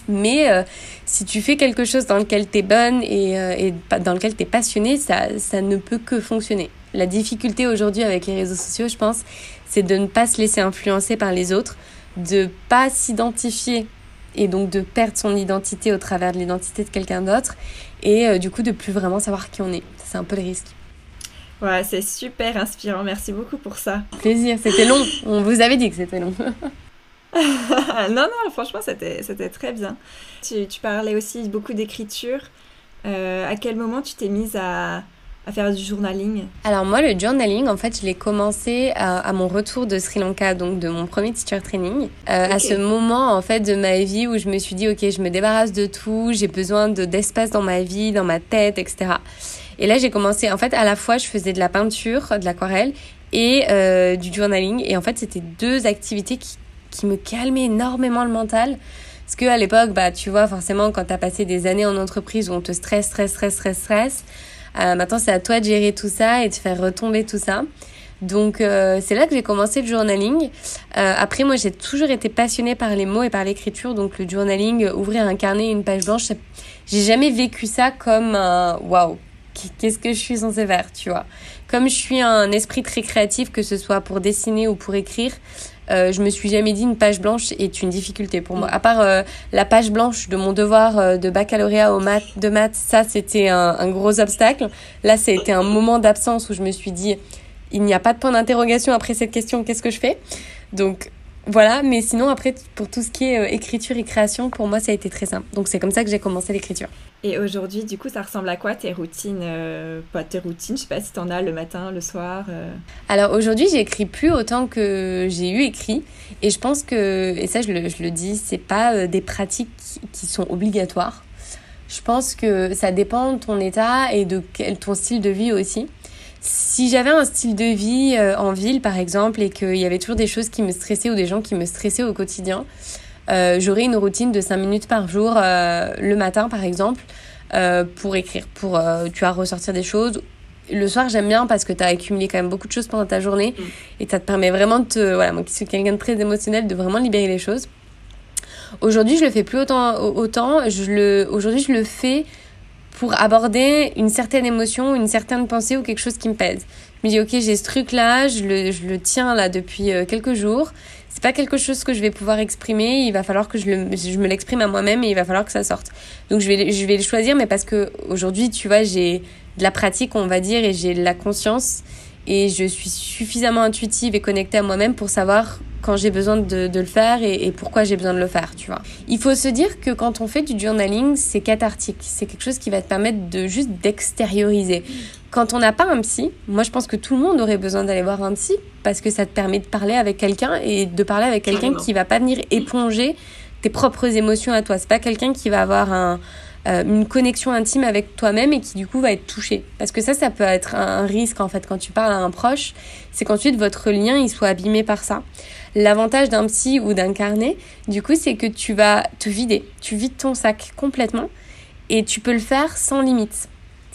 Mais 0.09 0.51
euh, 0.51 0.62
si 1.07 1.25
tu 1.25 1.41
fais 1.41 1.57
quelque 1.57 1.85
chose 1.85 2.07
dans 2.07 2.19
lequel 2.19 2.49
tu 2.49 2.59
es 2.59 2.62
bonne 2.62 3.03
et, 3.03 3.38
euh, 3.38 3.55
et, 3.57 3.75
dans 4.01 4.15
lequel 4.15 4.35
tu 4.35 4.43
es 4.43 4.47
passionnée, 4.47 4.97
ça, 4.97 5.38
ça 5.38 5.61
ne 5.61 5.77
peut 5.77 5.99
que 5.99 6.21
fonctionner. 6.21 6.71
La 6.95 7.07
difficulté 7.07 7.67
aujourd'hui 7.67 8.03
avec 8.03 8.27
les 8.27 8.35
réseaux 8.35 8.55
sociaux, 8.55 8.88
je 8.88 8.97
pense, 8.97 9.21
c'est 9.67 9.83
de 9.83 9.97
ne 9.97 10.07
pas 10.07 10.27
se 10.27 10.38
laisser 10.38 10.61
influencer 10.61 11.17
par 11.17 11.33
les 11.33 11.53
autres, 11.53 11.77
de 12.17 12.51
pas 12.69 12.91
s'identifier 12.91 13.87
et 14.35 14.49
donc 14.49 14.71
de 14.71 14.81
perdre 14.81 15.17
son 15.17 15.37
identité 15.37 15.93
au 15.93 15.99
travers 15.99 16.33
de 16.33 16.38
l'identité 16.38 16.85
de 16.85 16.91
quelqu'un 16.91 17.23
d'autre 17.23 17.57
et 18.03 18.27
euh, 18.27 18.38
du 18.38 18.51
coup 18.51 18.62
de 18.62 18.71
plus 18.71 18.93
vraiment 18.93 19.21
savoir 19.21 19.51
qui 19.51 19.62
on 19.62 19.73
est. 19.73 19.83
C'est 20.05 20.19
un 20.19 20.25
peu 20.25 20.37
le 20.37 20.43
risque. 20.43 20.67
Ouais, 21.61 21.85
c'est 21.85 22.03
super 22.03 22.57
inspirant. 22.57 23.05
Merci 23.05 23.33
beaucoup 23.33 23.57
pour 23.57 23.77
ça. 23.77 24.03
Plaisir, 24.21 24.59
c'était 24.61 24.85
long. 24.85 25.01
On 25.25 25.43
vous 25.43 25.61
avait 25.61 25.77
dit 25.77 25.88
que 25.88 25.97
c'était 25.97 26.19
long. 26.19 26.35
non, 28.11 28.29
non, 28.29 28.51
franchement, 28.51 28.81
c'était 28.83 29.23
très 29.49 29.73
bien. 29.73 29.97
Tu, 30.42 30.66
tu, 30.66 30.81
parlais 30.81 31.14
aussi 31.14 31.49
beaucoup 31.49 31.73
d'écriture. 31.73 32.40
Euh, 33.07 33.51
à 33.51 33.57
quel 33.57 33.77
moment 33.77 34.03
tu 34.03 34.14
t'es 34.14 34.29
mise 34.29 34.55
à, 34.55 34.99
à, 35.47 35.53
faire 35.53 35.73
du 35.73 35.83
journaling? 35.83 36.45
Alors 36.64 36.85
moi, 36.85 37.01
le 37.01 37.18
journaling, 37.18 37.68
en 37.68 37.77
fait, 37.77 38.01
je 38.01 38.07
l'ai 38.07 38.14
commencé 38.14 38.92
à, 38.95 39.33
mon 39.33 39.49
retour 39.49 39.87
de 39.87 39.99
Sri 39.99 40.21
Lanka, 40.21 40.55
donc 40.55 40.79
de 40.79 40.88
mon 40.88 41.07
premier 41.07 41.33
teacher 41.33 41.61
training. 41.62 42.09
Euh, 42.29 42.51
à 42.51 42.59
ce 42.59 42.75
moment, 42.75 43.33
en 43.33 43.42
fait, 43.42 43.61
de 43.61 43.75
ma 43.75 44.01
vie 44.01 44.27
où 44.27 44.37
je 44.37 44.49
me 44.49 44.59
suis 44.59 44.75
dit, 44.75 44.88
ok, 44.88 44.99
je 45.01 45.23
me 45.23 45.31
débarrasse 45.31 45.73
de 45.73 45.87
tout, 45.87 46.31
j'ai 46.33 46.49
besoin 46.49 46.88
d'espace 46.88 47.51
dans 47.51 47.62
ma 47.62 47.83
vie, 47.83 48.12
dans 48.12 48.25
ma 48.25 48.40
tête, 48.40 48.79
etc. 48.79 49.14
Et 49.79 49.87
là, 49.87 49.99
j'ai 49.99 50.11
commencé, 50.11 50.51
en 50.53 50.59
fait, 50.59 50.75
à 50.75 50.85
la 50.85 50.97
fois, 50.97 51.16
je 51.16 51.27
faisais 51.27 51.53
de 51.53 51.59
la 51.59 51.71
peinture, 51.71 52.38
de 52.38 52.45
l'aquarelle 52.45 52.92
et 53.33 53.64
euh, 53.71 54.16
du 54.16 54.33
journaling. 54.33 54.83
Et 54.85 54.97
en 54.97 55.01
fait, 55.01 55.18
c'était 55.18 55.40
deux 55.40 55.87
activités 55.87 56.37
qui 56.37 56.57
qui 56.92 57.07
me 57.07 57.16
calmait 57.16 57.64
énormément 57.64 58.22
le 58.22 58.31
mental. 58.31 58.78
Parce 59.24 59.35
que 59.35 59.46
à 59.46 59.57
l'époque, 59.57 59.90
bah, 59.90 60.12
tu 60.12 60.31
vois, 60.31 60.46
forcément, 60.46 60.92
quand 60.92 61.07
tu 61.07 61.12
as 61.12 61.18
passé 61.18 61.44
des 61.44 61.66
années 61.66 61.87
en 61.87 61.96
entreprise 61.96 62.50
où 62.50 62.52
on 62.52 62.61
te 62.61 62.72
stresse, 62.72 63.07
stresse, 63.07 63.33
stresse, 63.33 63.55
stresse, 63.55 63.78
stresse, 63.78 64.24
euh, 64.78 64.94
maintenant 64.94 65.18
c'est 65.18 65.33
à 65.33 65.40
toi 65.40 65.61
de 65.61 65.64
gérer 65.64 65.92
tout 65.92 66.09
ça 66.09 66.44
et 66.44 66.48
de 66.48 66.55
faire 66.55 66.81
retomber 66.81 67.24
tout 67.24 67.38
ça. 67.38 67.64
Donc 68.22 68.61
euh, 68.61 69.00
c'est 69.02 69.14
là 69.14 69.26
que 69.26 69.35
j'ai 69.35 69.42
commencé 69.42 69.83
le 69.83 69.88
journaling. 69.88 70.50
Euh, 70.96 71.14
après 71.16 71.44
moi 71.44 71.57
j'ai 71.57 71.72
toujours 71.72 72.11
été 72.11 72.28
passionnée 72.28 72.74
par 72.74 72.94
les 72.94 73.05
mots 73.05 73.22
et 73.22 73.31
par 73.31 73.44
l'écriture, 73.44 73.94
donc 73.94 74.18
le 74.18 74.28
journaling, 74.28 74.90
ouvrir 74.90 75.26
un 75.26 75.35
carnet, 75.35 75.70
une 75.70 75.85
page 75.85 76.05
blanche, 76.05 76.28
j'ai 76.87 77.02
jamais 77.02 77.31
vécu 77.31 77.66
ça 77.66 77.90
comme 77.90 78.35
un 78.35 78.78
waouh, 78.78 79.18
qu'est-ce 79.78 79.98
que 79.98 80.11
je 80.11 80.18
suis 80.18 80.38
censée 80.38 80.66
faire, 80.66 80.90
tu 80.92 81.11
vois. 81.11 81.26
Comme 81.68 81.88
je 81.88 81.94
suis 81.94 82.20
un 82.20 82.52
esprit 82.52 82.83
très 82.83 83.02
créatif, 83.02 83.50
que 83.50 83.62
ce 83.62 83.76
soit 83.76 84.00
pour 84.00 84.20
dessiner 84.20 84.68
ou 84.68 84.74
pour 84.74 84.94
écrire, 84.94 85.33
euh, 85.90 86.12
je 86.12 86.23
me 86.23 86.31
suis 86.31 86.49
jamais 86.49 86.73
dit 86.73 86.83
une 86.83 86.97
page 86.97 87.21
blanche 87.21 87.53
est 87.59 87.83
une 87.83 87.90
difficulté 87.90 88.40
pour 88.40 88.57
moi. 88.57 88.68
À 88.68 88.79
part 88.79 89.01
euh, 89.01 89.23
la 89.53 89.64
page 89.64 89.90
blanche 89.90 90.29
de 90.29 90.37
mon 90.37 90.53
devoir 90.53 90.99
euh, 90.99 91.16
de 91.16 91.29
baccalauréat 91.29 91.95
au 91.95 92.01
maths, 92.01 92.38
de 92.38 92.49
maths, 92.49 92.75
ça 92.75 93.05
c'était 93.05 93.49
un, 93.49 93.77
un, 93.79 93.88
gros 93.88 94.21
obstacle. 94.21 94.68
Là, 95.03 95.16
été 95.27 95.53
un 95.53 95.62
moment 95.62 95.99
d'absence 95.99 96.51
où 96.51 96.55
je 96.55 96.62
me 96.62 96.71
suis 96.71 96.92
dit 96.92 97.16
il 97.73 97.83
n'y 97.83 97.95
a 97.95 97.99
pas 97.99 98.12
de 98.12 98.18
point 98.18 98.33
d'interrogation 98.33 98.92
après 98.92 99.14
cette 99.14 99.31
question, 99.31 99.64
qu'est-ce 99.64 99.83
que 99.83 99.90
je 99.90 99.99
fais? 99.99 100.18
Donc 100.73 101.11
voilà, 101.46 101.83
mais 101.83 102.00
sinon 102.02 102.28
après 102.28 102.55
pour 102.76 102.88
tout 102.88 103.02
ce 103.02 103.11
qui 103.11 103.24
est 103.24 103.38
euh, 103.38 103.46
écriture 103.46 103.96
et 103.96 104.05
création, 104.05 104.48
pour 104.48 104.68
moi 104.68 104.78
ça 104.78 104.92
a 104.92 104.94
été 104.94 105.11
très 105.11 105.26
simple. 105.26 105.46
Donc 105.55 105.66
c'est 105.66 105.81
comme 105.81 105.90
ça 105.90 106.05
que 106.05 106.11
j'ai 106.11 106.20
commencé 106.20 106.52
l'écriture. 106.52 106.88
Et 107.24 107.38
aujourd'hui, 107.38 107.85
du 107.85 107.98
coup, 107.98 108.09
ça 108.09 108.22
ressemble 108.22 108.48
à 108.48 108.57
quoi 108.57 108.74
tes 108.74 108.92
routines 108.92 109.40
euh, 109.42 110.00
Pas 110.12 110.24
tes 110.24 110.40
routines, 110.40 110.76
je 110.76 110.83
sais 110.83 110.88
pas 110.88 111.00
si 111.00 111.12
t'en 111.12 111.31
as 111.31 111.42
le 111.42 111.52
matin, 111.52 111.90
le 111.90 112.00
soir. 112.00 112.46
Euh. 112.48 112.72
Alors 113.09 113.33
aujourd'hui, 113.33 113.68
j'écris 113.70 114.07
plus 114.07 114.31
autant 114.31 114.66
que 114.66 115.26
j'ai 115.31 115.50
eu 115.50 115.62
écrit, 115.62 116.05
et 116.42 116.50
je 116.50 116.59
pense 116.59 116.83
que 116.83 117.35
et 117.37 117.46
ça 117.48 117.61
je 117.61 117.72
le, 117.72 117.88
je 117.88 118.02
le 118.02 118.11
dis, 118.11 118.37
c'est 118.37 118.59
pas 118.59 119.07
des 119.09 119.20
pratiques 119.20 119.70
qui 120.12 120.26
sont 120.26 120.46
obligatoires. 120.48 121.24
Je 121.88 122.00
pense 122.00 122.35
que 122.35 122.72
ça 122.72 122.90
dépend 122.92 123.35
de 123.35 123.38
ton 123.38 123.61
état 123.61 124.12
et 124.12 124.24
de 124.24 124.42
ton 124.81 124.94
style 124.94 125.20
de 125.20 125.31
vie 125.31 125.52
aussi. 125.52 125.88
Si 126.42 126.90
j'avais 126.90 127.11
un 127.11 127.24
style 127.24 127.55
de 127.55 127.72
vie 127.72 128.16
euh, 128.18 128.37
en 128.37 128.52
ville, 128.52 128.81
par 128.81 128.98
exemple, 128.98 129.40
et 129.40 129.48
qu'il 129.48 129.76
y 129.76 129.87
avait 129.87 130.00
toujours 130.00 130.16
des 130.16 130.26
choses 130.26 130.48
qui 130.48 130.62
me 130.62 130.72
stressaient 130.72 131.09
ou 131.09 131.14
des 131.14 131.26
gens 131.26 131.40
qui 131.40 131.55
me 131.55 131.64
stressaient 131.64 132.02
au 132.02 132.12
quotidien, 132.12 132.64
euh, 133.31 133.61
j'aurais 133.61 133.85
une 133.85 133.94
routine 133.94 134.33
de 134.33 134.40
5 134.40 134.57
minutes 134.57 134.88
par 134.88 135.07
jour 135.07 135.35
euh, 135.37 135.94
le 136.00 136.16
matin, 136.16 136.48
par 136.48 136.64
exemple, 136.64 137.00
pour 137.96 138.16
écrire, 138.16 138.46
pour 138.55 138.81
tu 139.12 139.24
as 139.24 139.31
ressortir 139.31 139.74
des 139.74 139.83
choses. 139.83 140.22
Le 140.72 140.88
soir, 140.88 141.11
j'aime 141.11 141.28
bien 141.28 141.46
parce 141.46 141.64
que 141.64 141.74
tu 141.74 141.85
as 141.85 141.88
accumulé 141.88 142.26
quand 142.26 142.38
même 142.38 142.48
beaucoup 142.48 142.66
de 142.66 142.72
choses 142.72 142.88
pendant 142.88 143.05
ta 143.05 143.20
journée 143.20 143.55
mm. 143.57 143.62
et 144.00 144.09
ça 144.09 144.18
te 144.18 144.24
permet 144.24 144.50
vraiment 144.50 144.78
de 144.78 144.87
te. 144.87 145.14
Voilà, 145.14 145.33
moi 145.33 145.42
qui 145.42 145.52
suis 145.52 145.66
quelqu'un 145.66 145.92
de 145.92 145.98
très 145.98 146.18
émotionnel, 146.18 146.66
de 146.66 146.74
vraiment 146.74 146.98
libérer 146.98 147.28
les 147.28 147.38
choses. 147.38 147.68
Aujourd'hui, 148.81 149.18
je 149.18 149.24
le 149.26 149.31
fais 149.31 149.44
plus 149.44 149.59
autant. 149.59 150.02
autant 150.02 150.68
je 150.70 150.90
le, 150.90 151.28
aujourd'hui, 151.31 151.61
je 151.61 151.72
le 151.72 151.85
fais 151.85 152.24
pour 152.98 153.20
aborder 153.20 153.92
une 153.96 154.09
certaine 154.09 154.46
émotion, 154.46 154.94
une 154.94 155.09
certaine 155.09 155.46
pensée 155.46 155.76
ou 155.76 155.83
quelque 155.83 155.98
chose 155.98 156.18
qui 156.18 156.28
me 156.28 156.35
pèse. 156.35 156.66
Je 157.02 157.09
me 157.09 157.12
dis, 157.12 157.20
ok, 157.20 157.28
j'ai 157.31 157.57
ce 157.57 157.64
truc-là, 157.64 158.28
je 158.28 158.44
le, 158.44 158.70
je 158.70 158.87
le 158.87 159.00
tiens 159.00 159.35
là 159.35 159.48
depuis 159.48 159.92
euh, 159.92 160.05
quelques 160.05 160.35
jours. 160.35 160.72
C'est 161.09 161.22
pas 161.22 161.33
quelque 161.33 161.57
chose 161.57 161.85
que 161.85 161.92
je 161.92 162.00
vais 162.00 162.11
pouvoir 162.11 162.38
exprimer. 162.38 163.05
Il 163.07 163.12
va 163.12 163.22
falloir 163.22 163.48
que 163.48 163.59
je, 163.59 163.66
le, 163.66 163.96
je 163.96 164.18
me 164.18 164.26
l'exprime 164.26 164.61
à 164.61 164.66
moi-même 164.66 165.05
et 165.05 165.09
il 165.09 165.14
va 165.14 165.24
falloir 165.24 165.44
que 165.44 165.52
ça 165.52 165.64
sorte. 165.64 165.88
Donc 166.31 166.40
je 166.40 166.48
vais, 166.48 166.70
je 166.70 166.87
vais 166.87 166.96
le 166.96 167.02
choisir, 167.02 167.35
mais 167.35 167.46
parce 167.46 167.64
que 167.64 167.90
aujourd'hui, 168.09 168.50
tu 168.50 168.68
vois, 168.68 168.83
j'ai 168.83 169.22
de 169.59 169.62
la 169.62 169.70
pratique, 169.70 170.14
on 170.14 170.26
va 170.26 170.40
dire, 170.40 170.64
et 170.64 170.72
j'ai 170.72 170.94
la 170.94 171.14
conscience 171.14 171.83
et 172.26 172.48
je 172.48 172.64
suis 172.64 172.88
suffisamment 172.88 173.62
intuitive 173.62 174.14
et 174.14 174.20
connectée 174.20 174.59
à 174.59 174.62
moi-même 174.62 174.94
pour 174.94 175.11
savoir 175.11 175.59
quand 175.83 175.97
j'ai 175.97 176.11
besoin 176.11 176.37
de, 176.37 176.68
de, 176.68 176.81
le 176.81 176.87
faire 176.87 177.23
et, 177.23 177.47
et 177.47 177.53
pourquoi 177.53 177.85
j'ai 177.85 177.97
besoin 177.97 178.14
de 178.14 178.18
le 178.18 178.29
faire, 178.29 178.55
tu 178.57 178.68
vois. 178.68 178.81
Il 179.09 179.18
faut 179.18 179.35
se 179.35 179.49
dire 179.49 179.81
que 179.81 179.90
quand 179.90 180.21
on 180.21 180.29
fait 180.29 180.42
du 180.42 180.59
journaling, 180.59 181.16
c'est 181.16 181.40
cathartique. 181.40 181.99
C'est 182.01 182.27
quelque 182.27 182.42
chose 182.42 182.59
qui 182.59 182.71
va 182.71 182.81
te 182.81 182.88
permettre 182.88 183.29
de 183.29 183.47
juste 183.47 183.71
d'extérioriser. 183.83 184.85
Quand 185.31 185.55
on 185.55 185.59
n'a 185.59 185.73
pas 185.73 185.87
un 185.87 186.01
psy, 186.03 186.31
moi 186.47 186.62
je 186.62 186.71
pense 186.71 186.87
que 186.87 186.97
tout 186.97 187.16
le 187.16 187.23
monde 187.23 187.40
aurait 187.40 187.59
besoin 187.59 187.85
d'aller 187.85 188.03
voir 188.03 188.23
un 188.23 188.35
psy 188.35 188.55
parce 188.83 189.01
que 189.01 189.11
ça 189.11 189.27
te 189.27 189.31
permet 189.31 189.59
de 189.59 189.66
parler 189.66 189.95
avec 189.95 190.16
quelqu'un 190.16 190.55
et 190.62 190.87
de 190.87 191.03
parler 191.03 191.27
avec 191.27 191.42
quelqu'un 191.42 191.75
qui 191.75 191.92
va 191.92 192.05
pas 192.05 192.18
venir 192.18 192.38
éponger 192.51 193.16
tes 193.62 193.71
propres 193.71 194.16
émotions 194.16 194.53
à 194.53 194.62
toi. 194.62 194.79
C'est 194.79 194.88
pas 194.88 194.99
quelqu'un 194.99 195.33
qui 195.33 195.49
va 195.49 195.62
avoir 195.62 195.92
un, 195.92 196.21
euh, 196.68 196.85
une 196.85 197.07
connexion 197.07 197.51
intime 197.51 197.83
avec 197.83 198.14
toi-même 198.14 198.53
et 198.53 198.61
qui 198.61 198.77
du 198.77 198.87
coup 198.87 199.01
va 199.01 199.11
être 199.11 199.27
touché. 199.27 199.64
Parce 199.79 199.90
que 199.90 200.01
ça, 200.01 200.14
ça 200.14 200.31
peut 200.31 200.45
être 200.45 200.77
un 200.77 201.07
risque 201.07 201.40
en 201.40 201.49
fait 201.49 201.66
quand 201.66 201.79
tu 201.79 201.90
parles 201.90 202.12
à 202.12 202.18
un 202.18 202.31
proche, 202.31 202.75
c'est 203.11 203.25
qu'ensuite 203.25 203.57
votre 203.57 203.90
lien 203.90 204.16
il 204.16 204.29
soit 204.29 204.49
abîmé 204.49 204.85
par 204.85 205.03
ça. 205.03 205.23
L'avantage 205.75 206.29
d'un 206.29 206.47
psy 206.47 206.81
ou 206.81 206.93
d'un 206.93 207.13
carnet, 207.13 207.57
du 207.89 208.03
coup, 208.03 208.15
c'est 208.15 208.37
que 208.37 208.47
tu 208.47 208.75
vas 208.75 209.05
te 209.19 209.29
vider, 209.29 209.65
tu 209.81 209.97
vides 209.97 210.17
ton 210.17 210.35
sac 210.35 210.73
complètement 210.77 211.31
et 211.89 212.05
tu 212.05 212.21
peux 212.21 212.33
le 212.33 212.39
faire 212.39 212.77
sans 212.77 213.01
limite. 213.01 213.49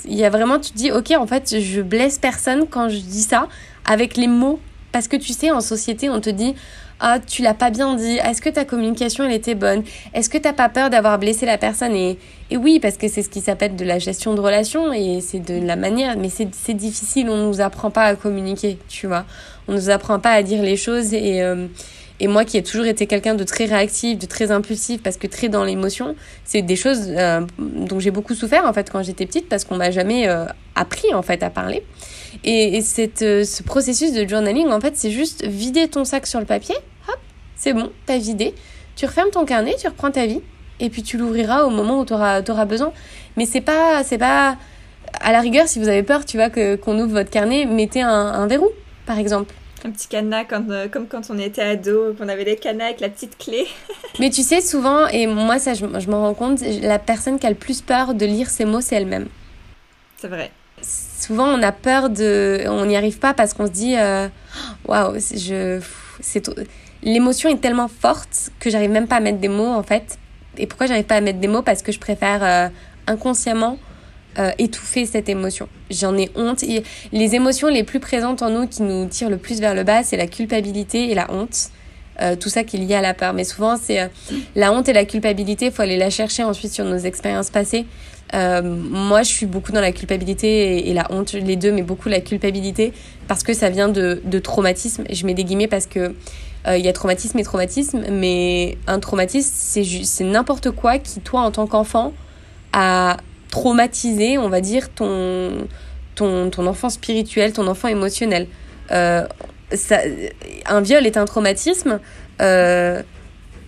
Il 0.05 0.15
y 0.15 0.23
a 0.23 0.29
vraiment, 0.29 0.59
tu 0.59 0.71
te 0.71 0.77
dis, 0.77 0.91
ok, 0.91 1.11
en 1.17 1.27
fait, 1.27 1.59
je 1.59 1.81
blesse 1.81 2.17
personne 2.17 2.67
quand 2.67 2.89
je 2.89 2.97
dis 2.97 3.23
ça 3.23 3.47
avec 3.85 4.17
les 4.17 4.27
mots. 4.27 4.59
Parce 4.91 5.07
que 5.07 5.17
tu 5.17 5.33
sais, 5.33 5.51
en 5.51 5.61
société, 5.61 6.09
on 6.09 6.21
te 6.21 6.29
dit, 6.29 6.55
ah 6.99 7.19
tu 7.19 7.41
l'as 7.41 7.53
pas 7.53 7.69
bien 7.69 7.95
dit, 7.95 8.17
est-ce 8.17 8.41
que 8.41 8.49
ta 8.49 8.65
communication 8.65 9.23
elle 9.25 9.33
était 9.33 9.55
bonne, 9.55 9.83
est-ce 10.13 10.29
que 10.29 10.37
t'as 10.37 10.53
pas 10.53 10.69
peur 10.69 10.89
d'avoir 10.89 11.19
blessé 11.19 11.45
la 11.45 11.57
personne? 11.57 11.93
Et, 11.93 12.17
et 12.49 12.57
oui 12.57 12.79
parce 12.79 12.97
que 12.97 13.07
c'est 13.07 13.21
ce 13.21 13.29
qui 13.29 13.41
s'appelle 13.41 13.75
de 13.75 13.85
la 13.85 13.99
gestion 13.99 14.33
de 14.33 14.41
relation 14.41 14.91
et 14.93 15.21
c'est 15.21 15.39
de 15.39 15.63
la 15.63 15.75
manière, 15.75 16.17
mais 16.17 16.29
c'est 16.29 16.73
difficile, 16.73 17.29
on 17.29 17.47
nous 17.47 17.61
apprend 17.61 17.91
pas 17.91 18.05
à 18.05 18.15
communiquer, 18.15 18.79
tu 18.87 19.07
vois, 19.07 19.25
on 19.67 19.73
nous 19.73 19.89
apprend 19.89 20.19
pas 20.19 20.31
à 20.31 20.43
dire 20.43 20.61
les 20.61 20.77
choses 20.77 21.13
et, 21.13 21.41
euh, 21.41 21.67
Et 22.19 22.27
moi 22.27 22.45
qui 22.45 22.57
ai 22.57 22.63
toujours 22.63 22.85
été 22.85 23.05
quelqu'un 23.05 23.35
de 23.35 23.43
très 23.43 23.65
réactif, 23.65 24.17
de 24.17 24.25
très 24.25 24.49
impulsif, 24.49 25.03
parce 25.03 25.17
que 25.17 25.27
très 25.27 25.49
dans 25.49 25.63
l'émotion, 25.63 26.15
c'est 26.45 26.63
des 26.63 26.75
choses 26.75 27.09
euh, 27.09 27.41
dont 27.59 27.99
j'ai 27.99 28.09
beaucoup 28.09 28.33
souffert 28.33 28.65
en 28.65 28.73
fait 28.73 28.89
quand 28.89 29.03
j'étais 29.03 29.27
petite, 29.27 29.47
parce 29.47 29.65
qu'on 29.65 29.75
m'a 29.75 29.91
jamais 29.91 30.27
euh, 30.27 30.45
appris 30.73 31.13
en 31.13 31.21
fait 31.21 31.43
à 31.43 31.51
parler. 31.51 31.83
Et, 32.43 32.81
cette, 32.81 33.19
ce 33.19 33.63
processus 33.63 34.13
de 34.13 34.27
journaling, 34.27 34.69
en 34.69 34.79
fait, 34.79 34.95
c'est 34.95 35.11
juste 35.11 35.45
vider 35.45 35.87
ton 35.87 36.05
sac 36.05 36.25
sur 36.25 36.39
le 36.39 36.45
papier, 36.45 36.75
hop, 37.07 37.19
c'est 37.55 37.73
bon, 37.73 37.91
t'as 38.05 38.17
vidé. 38.17 38.53
Tu 38.95 39.05
refermes 39.05 39.29
ton 39.29 39.45
carnet, 39.45 39.75
tu 39.79 39.87
reprends 39.87 40.11
ta 40.11 40.25
vie, 40.25 40.41
et 40.79 40.89
puis 40.89 41.03
tu 41.03 41.17
l'ouvriras 41.17 41.63
au 41.65 41.69
moment 41.69 41.99
où 41.99 42.05
tu 42.05 42.13
auras, 42.13 42.65
besoin. 42.65 42.91
Mais 43.37 43.45
c'est 43.45 43.61
pas, 43.61 44.03
c'est 44.03 44.17
pas, 44.17 44.57
à 45.21 45.31
la 45.31 45.39
rigueur, 45.39 45.67
si 45.67 45.77
vous 45.77 45.87
avez 45.87 46.03
peur, 46.03 46.25
tu 46.25 46.37
vois, 46.37 46.49
que, 46.49 46.75
qu'on 46.75 46.97
ouvre 46.99 47.13
votre 47.13 47.29
carnet, 47.29 47.65
mettez 47.65 48.01
un 48.01 48.47
verrou, 48.47 48.69
par 49.07 49.17
exemple. 49.17 49.53
Un 49.85 49.91
petit 49.91 50.07
cadenas 50.07 50.45
euh, 50.51 50.87
comme 50.89 51.07
quand 51.07 51.29
on 51.29 51.39
était 51.39 51.61
ado, 51.61 52.13
qu'on 52.17 52.27
avait 52.27 52.43
les 52.43 52.55
cadenas 52.55 52.85
avec 52.85 52.99
la 52.99 53.09
petite 53.09 53.37
clé. 53.37 53.65
Mais 54.19 54.29
tu 54.29 54.43
sais, 54.43 54.61
souvent, 54.61 55.07
et 55.07 55.25
moi, 55.27 55.57
ça, 55.59 55.73
je, 55.73 55.85
je 55.99 56.09
m'en 56.09 56.21
rends 56.21 56.33
compte, 56.33 56.61
la 56.81 56.99
personne 56.99 57.39
qui 57.39 57.47
a 57.47 57.49
le 57.49 57.55
plus 57.55 57.81
peur 57.81 58.13
de 58.13 58.25
lire 58.25 58.49
ces 58.49 58.65
mots, 58.65 58.81
c'est 58.81 58.95
elle-même. 58.95 59.27
C'est 60.17 60.27
vrai. 60.27 60.51
Souvent, 60.81 61.47
on 61.47 61.61
a 61.63 61.71
peur 61.71 62.09
de. 62.09 62.63
On 62.67 62.85
n'y 62.85 62.95
arrive 62.95 63.19
pas 63.19 63.33
parce 63.33 63.53
qu'on 63.53 63.65
se 63.65 63.71
dit 63.71 63.95
euh, 63.97 64.27
waouh, 64.85 65.13
wow, 65.13 65.19
je. 65.19 65.81
C'est 66.19 66.49
L'émotion 67.03 67.49
est 67.49 67.61
tellement 67.61 67.87
forte 67.87 68.49
que 68.59 68.71
j'arrive 68.71 68.89
même 68.89 69.07
pas 69.07 69.17
à 69.17 69.19
mettre 69.19 69.37
des 69.37 69.47
mots, 69.47 69.73
en 69.73 69.83
fait. 69.83 70.17
Et 70.57 70.65
pourquoi 70.65 70.87
j'arrive 70.87 71.05
pas 71.05 71.15
à 71.15 71.21
mettre 71.21 71.39
des 71.39 71.47
mots? 71.47 71.61
Parce 71.61 71.83
que 71.83 71.91
je 71.91 71.99
préfère 71.99 72.43
euh, 72.43 72.69
inconsciemment 73.05 73.77
euh, 74.39 74.51
étouffer 74.59 75.07
cette 75.07 75.29
émotion. 75.29 75.67
J'en 75.89 76.15
ai 76.15 76.29
honte. 76.35 76.63
les 77.11 77.35
émotions 77.35 77.69
les 77.69 77.83
plus 77.83 77.99
présentes 77.99 78.43
en 78.43 78.51
nous 78.51 78.67
qui 78.67 78.83
nous 78.83 79.07
tirent 79.07 79.31
le 79.31 79.37
plus 79.37 79.59
vers 79.59 79.73
le 79.73 79.83
bas, 79.83 80.03
c'est 80.03 80.17
la 80.17 80.27
culpabilité 80.27 81.09
et 81.09 81.15
la 81.15 81.31
honte. 81.31 81.71
Euh, 82.21 82.35
tout 82.35 82.49
ça 82.49 82.63
qui 82.63 82.77
est 82.77 82.79
lié 82.79 82.93
à 82.93 83.01
la 83.01 83.15
peur. 83.15 83.33
Mais 83.33 83.43
souvent, 83.43 83.77
c'est 83.77 83.99
euh, 83.99 84.07
la 84.55 84.71
honte 84.71 84.89
et 84.89 84.93
la 84.93 85.05
culpabilité, 85.05 85.65
il 85.65 85.71
faut 85.71 85.81
aller 85.81 85.97
la 85.97 86.11
chercher 86.11 86.43
ensuite 86.43 86.71
sur 86.71 86.85
nos 86.85 86.97
expériences 86.97 87.49
passées. 87.49 87.87
moi, 88.33 89.23
je 89.23 89.29
suis 89.29 89.47
beaucoup 89.47 89.71
dans 89.71 89.81
la 89.81 89.91
culpabilité 89.91 90.87
et, 90.87 90.93
la 90.93 91.11
honte, 91.11 91.33
les 91.33 91.55
deux, 91.55 91.71
mais 91.71 91.81
beaucoup 91.81 92.09
la 92.09 92.19
culpabilité 92.19 92.93
parce 93.27 93.41
que 93.41 93.53
ça 93.53 93.71
vient 93.71 93.89
de, 93.89 94.21
de 94.23 94.37
traumatisme. 94.37 95.03
Je 95.09 95.25
mets 95.25 95.33
des 95.33 95.45
guillemets 95.45 95.67
parce 95.67 95.87
que 95.87 96.13
il 96.69 96.85
y 96.85 96.89
a 96.89 96.93
traumatisme 96.93 97.39
et 97.39 97.43
traumatisme, 97.43 98.03
mais 98.11 98.77
un 98.87 98.99
traumatisme, 98.99 99.51
c'est 100.03 100.23
n'importe 100.25 100.69
quoi 100.71 100.99
qui, 100.99 101.21
toi, 101.21 101.41
en 101.41 101.49
tant 101.49 101.65
qu'enfant, 101.65 102.11
a 102.73 103.15
traumatiser, 103.49 104.37
on 104.37 104.49
va 104.49 104.61
dire, 104.61 104.89
ton, 104.93 105.67
ton, 106.15 106.49
ton 106.49 106.67
enfant 106.67 106.89
spirituel, 106.89 107.53
ton 107.53 107.67
enfant 107.67 107.87
émotionnel. 107.87 108.47
Euh, 108.91 109.25
ça, 109.73 109.99
un 110.65 110.81
viol 110.81 111.05
est 111.05 111.17
un 111.17 111.25
traumatisme. 111.25 111.99
Euh, 112.41 113.01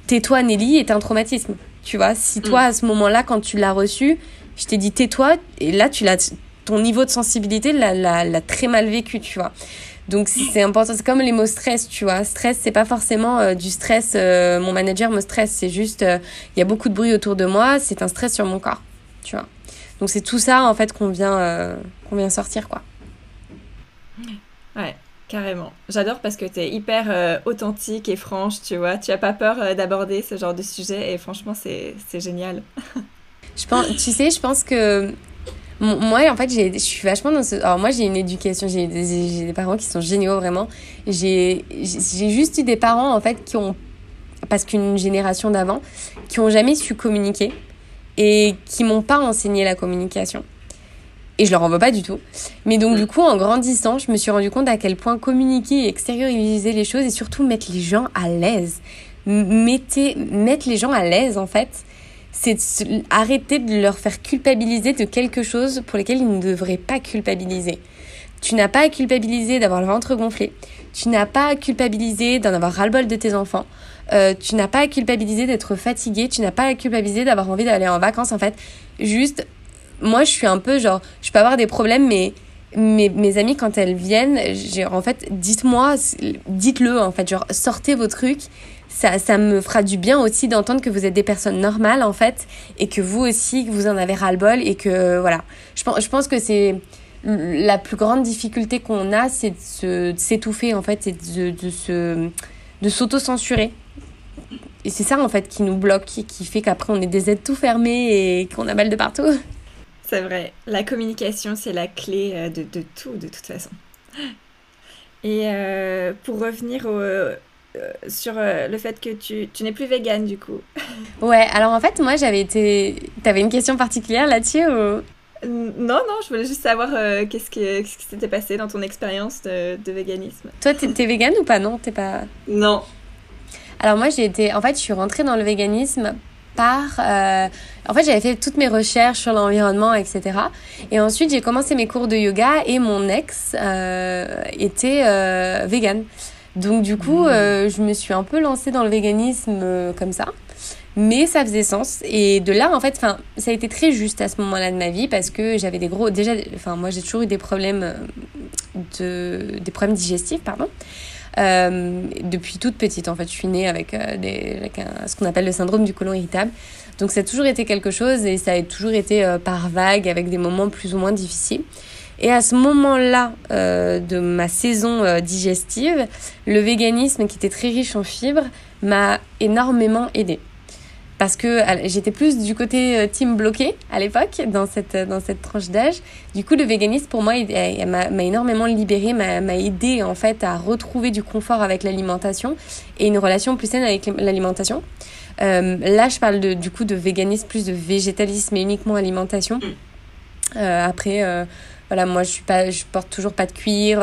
tais-toi, 0.07 0.43
Nelly, 0.43 0.77
est 0.77 0.91
un 0.91 0.99
traumatisme. 0.99 1.55
Tu 1.83 1.97
vois, 1.97 2.15
si 2.15 2.41
toi, 2.41 2.63
mm. 2.63 2.65
à 2.65 2.73
ce 2.73 2.85
moment-là, 2.85 3.23
quand 3.23 3.39
tu 3.39 3.57
l'as 3.57 3.71
reçu, 3.71 4.17
je 4.57 4.65
t'ai 4.65 4.77
dit 4.77 4.91
tais-toi, 4.91 5.37
et 5.59 5.71
là, 5.71 5.89
tu 5.89 6.03
l'as, 6.03 6.33
ton 6.65 6.79
niveau 6.79 7.05
de 7.05 7.09
sensibilité 7.09 7.71
l'a 7.71 8.41
très 8.41 8.67
mal 8.67 8.89
vécu, 8.89 9.19
tu 9.19 9.39
vois. 9.39 9.51
Donc 10.09 10.27
c'est 10.27 10.63
important, 10.63 10.93
c'est 10.95 11.05
comme 11.05 11.19
les 11.21 11.31
mots 11.31 11.45
stress, 11.45 11.87
tu 11.87 12.03
vois. 12.03 12.23
Stress, 12.23 12.57
c'est 12.59 12.71
pas 12.71 12.83
forcément 12.83 13.37
euh, 13.37 13.53
du 13.53 13.69
stress. 13.69 14.15
mon 14.15 14.73
manager 14.73 15.11
me 15.11 15.21
stresse, 15.21 15.51
c'est 15.51 15.69
juste, 15.69 16.01
il 16.01 16.59
y 16.59 16.61
a 16.63 16.65
beaucoup 16.65 16.89
de 16.89 16.95
bruit 16.95 17.13
autour 17.13 17.35
de 17.35 17.45
moi, 17.45 17.79
c'est 17.79 18.01
un 18.01 18.07
stress 18.07 18.33
sur 18.33 18.45
mon 18.45 18.59
corps, 18.59 18.81
tu 19.23 19.35
vois. 19.35 19.45
Donc 19.99 20.09
c'est 20.09 20.21
tout 20.21 20.39
ça 20.39 20.63
en 20.63 20.73
fait 20.73 20.93
qu'on 20.93 21.09
vient, 21.09 21.37
euh, 21.37 21.75
qu'on 22.09 22.15
vient 22.15 22.29
sortir 22.29 22.69
quoi. 22.69 22.81
Ouais, 24.75 24.95
carrément. 25.27 25.73
J'adore 25.89 26.19
parce 26.19 26.37
que 26.37 26.45
tu 26.45 26.59
es 26.59 26.69
hyper 26.69 27.05
euh, 27.09 27.39
authentique 27.45 28.07
et 28.07 28.15
franche, 28.15 28.61
tu 28.61 28.77
vois. 28.77 28.97
Tu 28.97 29.11
as 29.11 29.17
pas 29.17 29.33
peur 29.33 29.57
euh, 29.61 29.73
d'aborder 29.73 30.21
ce 30.21 30.37
genre 30.37 30.53
de 30.53 30.61
sujet 30.61 31.13
et 31.13 31.17
franchement 31.17 31.53
c'est 31.53 31.95
génial. 32.19 32.63
je 33.57 33.65
pense, 33.67 33.87
tu 33.87 34.11
sais, 34.11 34.31
je 34.31 34.39
pense 34.39 34.63
que 34.63 35.13
moi 35.81 36.29
en 36.29 36.35
fait 36.35 36.49
je 36.49 36.77
suis 36.77 37.07
vachement 37.07 37.31
dans 37.31 37.43
ce 37.43 37.55
alors 37.55 37.79
moi 37.79 37.89
j'ai 37.91 38.03
une 38.03 38.17
éducation 38.17 38.67
j'ai 38.67 38.85
des, 38.87 39.45
des, 39.45 39.53
parents 39.53 39.77
qui 39.77 39.85
sont 39.85 40.01
géniaux 40.01 40.35
vraiment 40.35 40.67
j'ai 41.07 41.63
juste 41.81 42.57
eu 42.57 42.63
des 42.63 42.75
parents 42.75 43.15
en 43.15 43.21
fait 43.21 43.45
qui 43.45 43.55
ont 43.55 43.77
parce 44.49 44.65
qu'une 44.65 44.97
génération 44.97 45.51
d'avant 45.51 45.81
qui 46.27 46.41
ont 46.41 46.49
jamais 46.49 46.75
su 46.75 46.95
communiquer 46.95 47.53
et 48.19 48.55
qui 48.65 48.83
m'ont 48.83 49.01
pas 49.01 49.17
enseigné 49.17 49.63
la 49.63 49.73
communication. 49.73 50.43
Et 51.39 51.45
je 51.45 51.51
leur 51.51 51.63
en 51.63 51.69
veux 51.69 51.79
pas 51.79 51.91
du 51.91 52.03
tout. 52.03 52.19
Mais 52.65 52.77
donc, 52.77 52.97
du 52.97 53.07
coup, 53.07 53.21
en 53.21 53.37
grandissant, 53.37 53.97
je 53.97 54.11
me 54.11 54.17
suis 54.17 54.29
rendu 54.29 54.51
compte 54.51 54.67
à 54.67 54.75
quel 54.75 54.97
point 54.97 55.17
communiquer 55.17 55.85
et 55.85 55.87
extérioriser 55.87 56.73
les 56.73 56.83
choses 56.83 57.05
et 57.05 57.09
surtout 57.09 57.47
mettre 57.47 57.71
les 57.71 57.79
gens 57.79 58.07
à 58.13 58.27
l'aise. 58.27 58.81
Mettez, 59.25 60.15
mettre 60.15 60.67
les 60.67 60.75
gens 60.75 60.91
à 60.91 61.03
l'aise, 61.05 61.37
en 61.37 61.47
fait, 61.47 61.69
c'est 62.33 62.57
arrêter 63.09 63.59
de 63.59 63.81
leur 63.81 63.97
faire 63.97 64.21
culpabiliser 64.21 64.91
de 64.91 65.05
quelque 65.05 65.41
chose 65.41 65.81
pour 65.87 65.97
lesquels 65.97 66.17
ils 66.17 66.27
ne 66.27 66.41
devraient 66.41 66.77
pas 66.77 66.99
culpabiliser. 66.99 67.79
Tu 68.41 68.55
n'as 68.55 68.67
pas 68.67 68.81
à 68.81 68.89
culpabiliser 68.89 69.59
d'avoir 69.59 69.79
le 69.79 69.87
ventre 69.87 70.15
gonflé. 70.15 70.51
Tu 70.93 71.07
n'as 71.07 71.25
pas 71.25 71.47
à 71.47 71.55
culpabiliser 71.55 72.39
d'en 72.39 72.53
avoir 72.53 72.73
ras-le-bol 72.73 73.07
de 73.07 73.15
tes 73.15 73.33
enfants. 73.33 73.65
Euh, 74.11 74.33
tu 74.39 74.55
n'as 74.55 74.67
pas 74.67 74.79
à 74.79 74.87
culpabiliser 74.87 75.45
d'être 75.45 75.75
fatigué, 75.75 76.27
tu 76.29 76.41
n'as 76.41 76.51
pas 76.51 76.63
à 76.63 76.73
culpabiliser 76.73 77.25
d'avoir 77.25 77.49
envie 77.49 77.65
d'aller 77.65 77.87
en 77.87 77.99
vacances 77.99 78.31
en 78.31 78.39
fait. 78.39 78.55
Juste, 78.99 79.45
moi 80.01 80.23
je 80.23 80.31
suis 80.31 80.47
un 80.47 80.57
peu 80.57 80.79
genre, 80.79 81.01
je 81.21 81.31
peux 81.31 81.39
avoir 81.39 81.57
des 81.57 81.67
problèmes, 81.67 82.07
mais 82.07 82.33
mes, 82.75 83.09
mes 83.09 83.37
amies 83.37 83.55
quand 83.55 83.77
elles 83.77 83.95
viennent, 83.95 84.39
en 84.91 85.01
fait, 85.01 85.27
dites-moi, 85.31 85.95
dites-le 86.47 86.99
en 86.99 87.11
fait, 87.11 87.27
genre 87.27 87.45
sortez 87.51 87.95
vos 87.95 88.07
trucs. 88.07 88.43
Ça, 88.91 89.19
ça 89.19 89.37
me 89.37 89.61
fera 89.61 89.83
du 89.83 89.97
bien 89.97 90.19
aussi 90.19 90.47
d'entendre 90.47 90.81
que 90.81 90.89
vous 90.89 91.05
êtes 91.05 91.13
des 91.13 91.23
personnes 91.23 91.59
normales 91.61 92.01
en 92.01 92.11
fait 92.11 92.47
et 92.79 92.87
que 92.87 93.01
vous 93.01 93.19
aussi 93.19 93.67
vous 93.69 93.85
en 93.85 93.95
avez 93.95 94.15
ras 94.15 94.31
le 94.31 94.37
bol 94.37 94.59
et 94.61 94.73
que 94.73 95.19
voilà. 95.19 95.43
Je 95.75 95.83
pense, 95.83 96.03
je 96.03 96.09
pense 96.09 96.27
que 96.27 96.39
c'est 96.39 96.75
la 97.23 97.77
plus 97.77 97.97
grande 97.97 98.23
difficulté 98.23 98.79
qu'on 98.79 99.13
a, 99.13 99.29
c'est 99.29 99.53
de 99.83 100.13
s'étouffer 100.17 100.73
en 100.73 100.81
fait, 100.81 101.03
c'est 101.03 101.35
de, 101.35 102.31
de 102.81 102.89
s'auto-censurer 102.89 103.71
et 104.85 104.89
c'est 104.89 105.03
ça 105.03 105.19
en 105.19 105.29
fait 105.29 105.47
qui 105.47 105.63
nous 105.63 105.75
bloque, 105.75 106.05
qui 106.05 106.45
fait 106.45 106.61
qu'après 106.61 106.93
on 106.93 107.01
est 107.01 107.07
des 107.07 107.29
aides 107.29 107.43
tout 107.43 107.55
fermées 107.55 108.41
et 108.41 108.47
qu'on 108.47 108.67
a 108.67 108.73
mal 108.73 108.89
de 108.89 108.95
partout. 108.95 109.27
C'est 110.07 110.21
vrai, 110.21 110.53
la 110.67 110.83
communication 110.83 111.55
c'est 111.55 111.73
la 111.73 111.87
clé 111.87 112.31
euh, 112.33 112.49
de, 112.49 112.63
de, 112.63 112.83
tout 112.95 113.13
de 113.13 113.27
toute 113.27 113.45
façon. 113.45 113.69
Et 115.23 115.43
euh, 115.45 116.13
pour 116.23 116.39
revenir 116.39 116.85
au, 116.85 116.99
euh, 116.99 117.35
sur 118.07 118.33
le 118.35 118.77
fait 118.77 118.99
que 118.99 119.09
tu, 119.11 119.49
tu 119.53 119.63
n'es 119.63 119.71
plus 119.71 119.85
végane 119.85 120.25
du 120.25 120.37
coup. 120.37 120.61
Ouais, 121.21 121.47
alors 121.53 121.73
en 121.73 121.79
fait 121.79 121.99
moi 121.99 122.15
j'avais 122.15 122.41
été... 122.41 122.95
T'avais 123.23 123.41
une 123.41 123.49
question 123.49 123.77
particulière 123.77 124.27
là-dessus 124.27 124.65
ou... 124.65 125.01
Non, 125.41 126.01
non, 126.05 126.17
je 126.21 126.27
voulais 126.27 126.43
juste 126.43 126.63
savoir 126.63 126.89
qu'est-ce 127.29 127.49
qui 127.49 128.05
s'était 128.09 128.27
passé 128.27 128.57
dans 128.57 128.67
ton 128.67 128.81
expérience 128.81 129.41
de, 129.43 129.77
de 129.77 129.91
véganisme. 129.93 130.49
Toi, 130.59 130.73
t'es 130.73 130.87
es 131.01 131.05
végane 131.05 131.33
ou 131.39 131.45
pas? 131.45 131.59
Non, 131.59 131.77
t'es 131.77 131.93
pas. 131.93 132.23
Non, 132.49 132.83
alors 133.79 133.97
moi, 133.97 134.09
j'ai 134.09 134.25
été, 134.25 134.53
en 134.53 134.61
fait, 134.61 134.75
je 134.75 134.81
suis 134.81 134.93
rentrée 134.93 135.23
dans 135.23 135.35
le 135.35 135.43
véganisme 135.43 136.13
par... 136.55 136.99
Euh, 136.99 137.47
en 137.87 137.93
fait, 137.93 138.03
j'avais 138.03 138.19
fait 138.19 138.35
toutes 138.35 138.57
mes 138.57 138.67
recherches 138.67 139.19
sur 139.19 139.33
l'environnement, 139.33 139.93
etc. 139.93 140.21
Et 140.91 140.99
ensuite, 140.99 141.31
j'ai 141.31 141.41
commencé 141.41 141.75
mes 141.75 141.87
cours 141.87 142.07
de 142.07 142.15
yoga 142.15 142.63
et 142.65 142.79
mon 142.79 143.07
ex 143.07 143.55
euh, 143.59 144.43
était 144.57 145.03
euh, 145.05 145.65
vegan. 145.67 146.03
Donc 146.55 146.81
du 146.81 146.97
coup, 146.97 147.23
mmh. 147.23 147.27
euh, 147.27 147.69
je 147.69 147.81
me 147.81 147.93
suis 147.93 148.13
un 148.13 148.23
peu 148.23 148.41
lancée 148.41 148.71
dans 148.71 148.83
le 148.83 148.89
véganisme 148.89 149.59
euh, 149.61 149.93
comme 149.93 150.11
ça. 150.11 150.25
Mais 150.97 151.25
ça 151.27 151.45
faisait 151.45 151.63
sens. 151.63 151.99
Et 152.03 152.41
de 152.41 152.51
là, 152.51 152.75
en 152.75 152.81
fait, 152.81 152.97
ça 152.97 153.17
a 153.47 153.51
été 153.51 153.69
très 153.69 153.93
juste 153.93 154.19
à 154.19 154.27
ce 154.27 154.41
moment-là 154.41 154.71
de 154.71 154.75
ma 154.75 154.89
vie 154.89 155.07
parce 155.07 155.29
que 155.29 155.57
j'avais 155.57 155.79
des 155.79 155.87
gros... 155.87 156.09
Déjà, 156.09 156.33
enfin, 156.55 156.75
moi, 156.75 156.89
j'ai 156.89 157.01
toujours 157.01 157.21
eu 157.21 157.27
des 157.27 157.37
problèmes, 157.37 157.95
de, 158.99 159.59
des 159.61 159.71
problèmes 159.71 159.95
digestifs, 159.95 160.41
pardon. 160.41 160.67
Euh, 161.37 162.03
depuis 162.23 162.57
toute 162.57 162.75
petite. 162.75 163.07
En 163.07 163.15
fait, 163.15 163.25
je 163.25 163.33
suis 163.33 163.47
née 163.47 163.67
avec, 163.67 163.93
euh, 163.93 164.15
ce 165.05 165.15
qu'on 165.15 165.25
appelle 165.25 165.45
le 165.45 165.51
syndrome 165.51 165.85
du 165.85 165.93
côlon 165.93 166.13
irritable. 166.13 166.51
Donc 166.97 167.11
ça 167.11 167.21
a 167.21 167.23
toujours 167.23 167.45
été 167.45 167.65
quelque 167.65 167.91
chose 167.91 168.25
et 168.25 168.37
ça 168.37 168.53
a 168.53 168.61
toujours 168.61 168.91
été 168.91 169.23
euh, 169.23 169.37
par 169.37 169.69
vague 169.69 170.09
avec 170.09 170.29
des 170.29 170.37
moments 170.37 170.69
plus 170.69 170.95
ou 170.95 170.97
moins 170.97 171.11
difficiles. 171.11 171.61
Et 172.21 172.31
à 172.31 172.41
ce 172.41 172.53
moment-là 172.55 173.31
de 173.49 174.19
ma 174.19 174.49
saison 174.49 175.21
digestive, 175.21 176.05
le 176.45 176.59
véganisme 176.59 177.27
qui 177.27 177.37
était 177.37 177.47
très 177.47 177.69
riche 177.69 177.95
en 177.95 178.03
fibres 178.03 178.43
m'a 178.83 179.19
énormément 179.39 180.07
aidée 180.13 180.41
parce 181.19 181.35
que 181.35 181.61
j'étais 181.83 182.11
plus 182.11 182.39
du 182.39 182.55
côté 182.55 182.97
euh, 182.97 183.05
team 183.05 183.35
bloqué 183.35 183.75
à 183.91 183.99
l'époque 183.99 184.41
dans 184.47 184.65
cette 184.65 184.95
euh, 184.95 185.05
dans 185.05 185.19
cette 185.19 185.41
tranche 185.41 185.69
d'âge. 185.69 185.97
Du 186.33 186.43
coup, 186.45 186.55
le 186.55 186.63
véganisme 186.63 187.07
pour 187.07 187.21
moi 187.21 187.33
m'a 187.85 188.23
énormément 188.23 188.65
libéré, 188.65 189.13
m'a 189.13 189.55
aidé 189.55 190.01
en 190.01 190.15
fait 190.15 190.43
à 190.43 190.57
retrouver 190.57 191.11
du 191.11 191.21
confort 191.21 191.61
avec 191.61 191.83
l'alimentation 191.83 192.55
et 192.97 193.07
une 193.07 193.19
relation 193.19 193.57
plus 193.57 193.69
saine 193.69 193.83
avec 193.83 194.09
l'alimentation. 194.17 194.81
Euh, 195.41 195.77
là, 195.81 196.09
je 196.09 196.19
parle 196.19 196.39
de, 196.39 196.53
du 196.53 196.71
coup 196.71 196.85
de 196.85 196.95
véganisme 196.95 197.47
plus 197.47 197.65
de 197.65 197.73
végétalisme 197.73 198.55
et 198.55 198.61
uniquement 198.61 198.95
alimentation. 198.95 199.59
Euh, 200.55 200.85
après, 200.85 201.23
euh, 201.23 201.43
voilà, 201.89 202.05
moi 202.05 202.23
je 202.23 202.29
suis 202.29 202.43
pas, 202.43 202.69
je 202.69 202.83
porte 202.89 203.09
toujours 203.09 203.33
pas 203.33 203.45
de 203.45 203.51
cuir, 203.51 204.01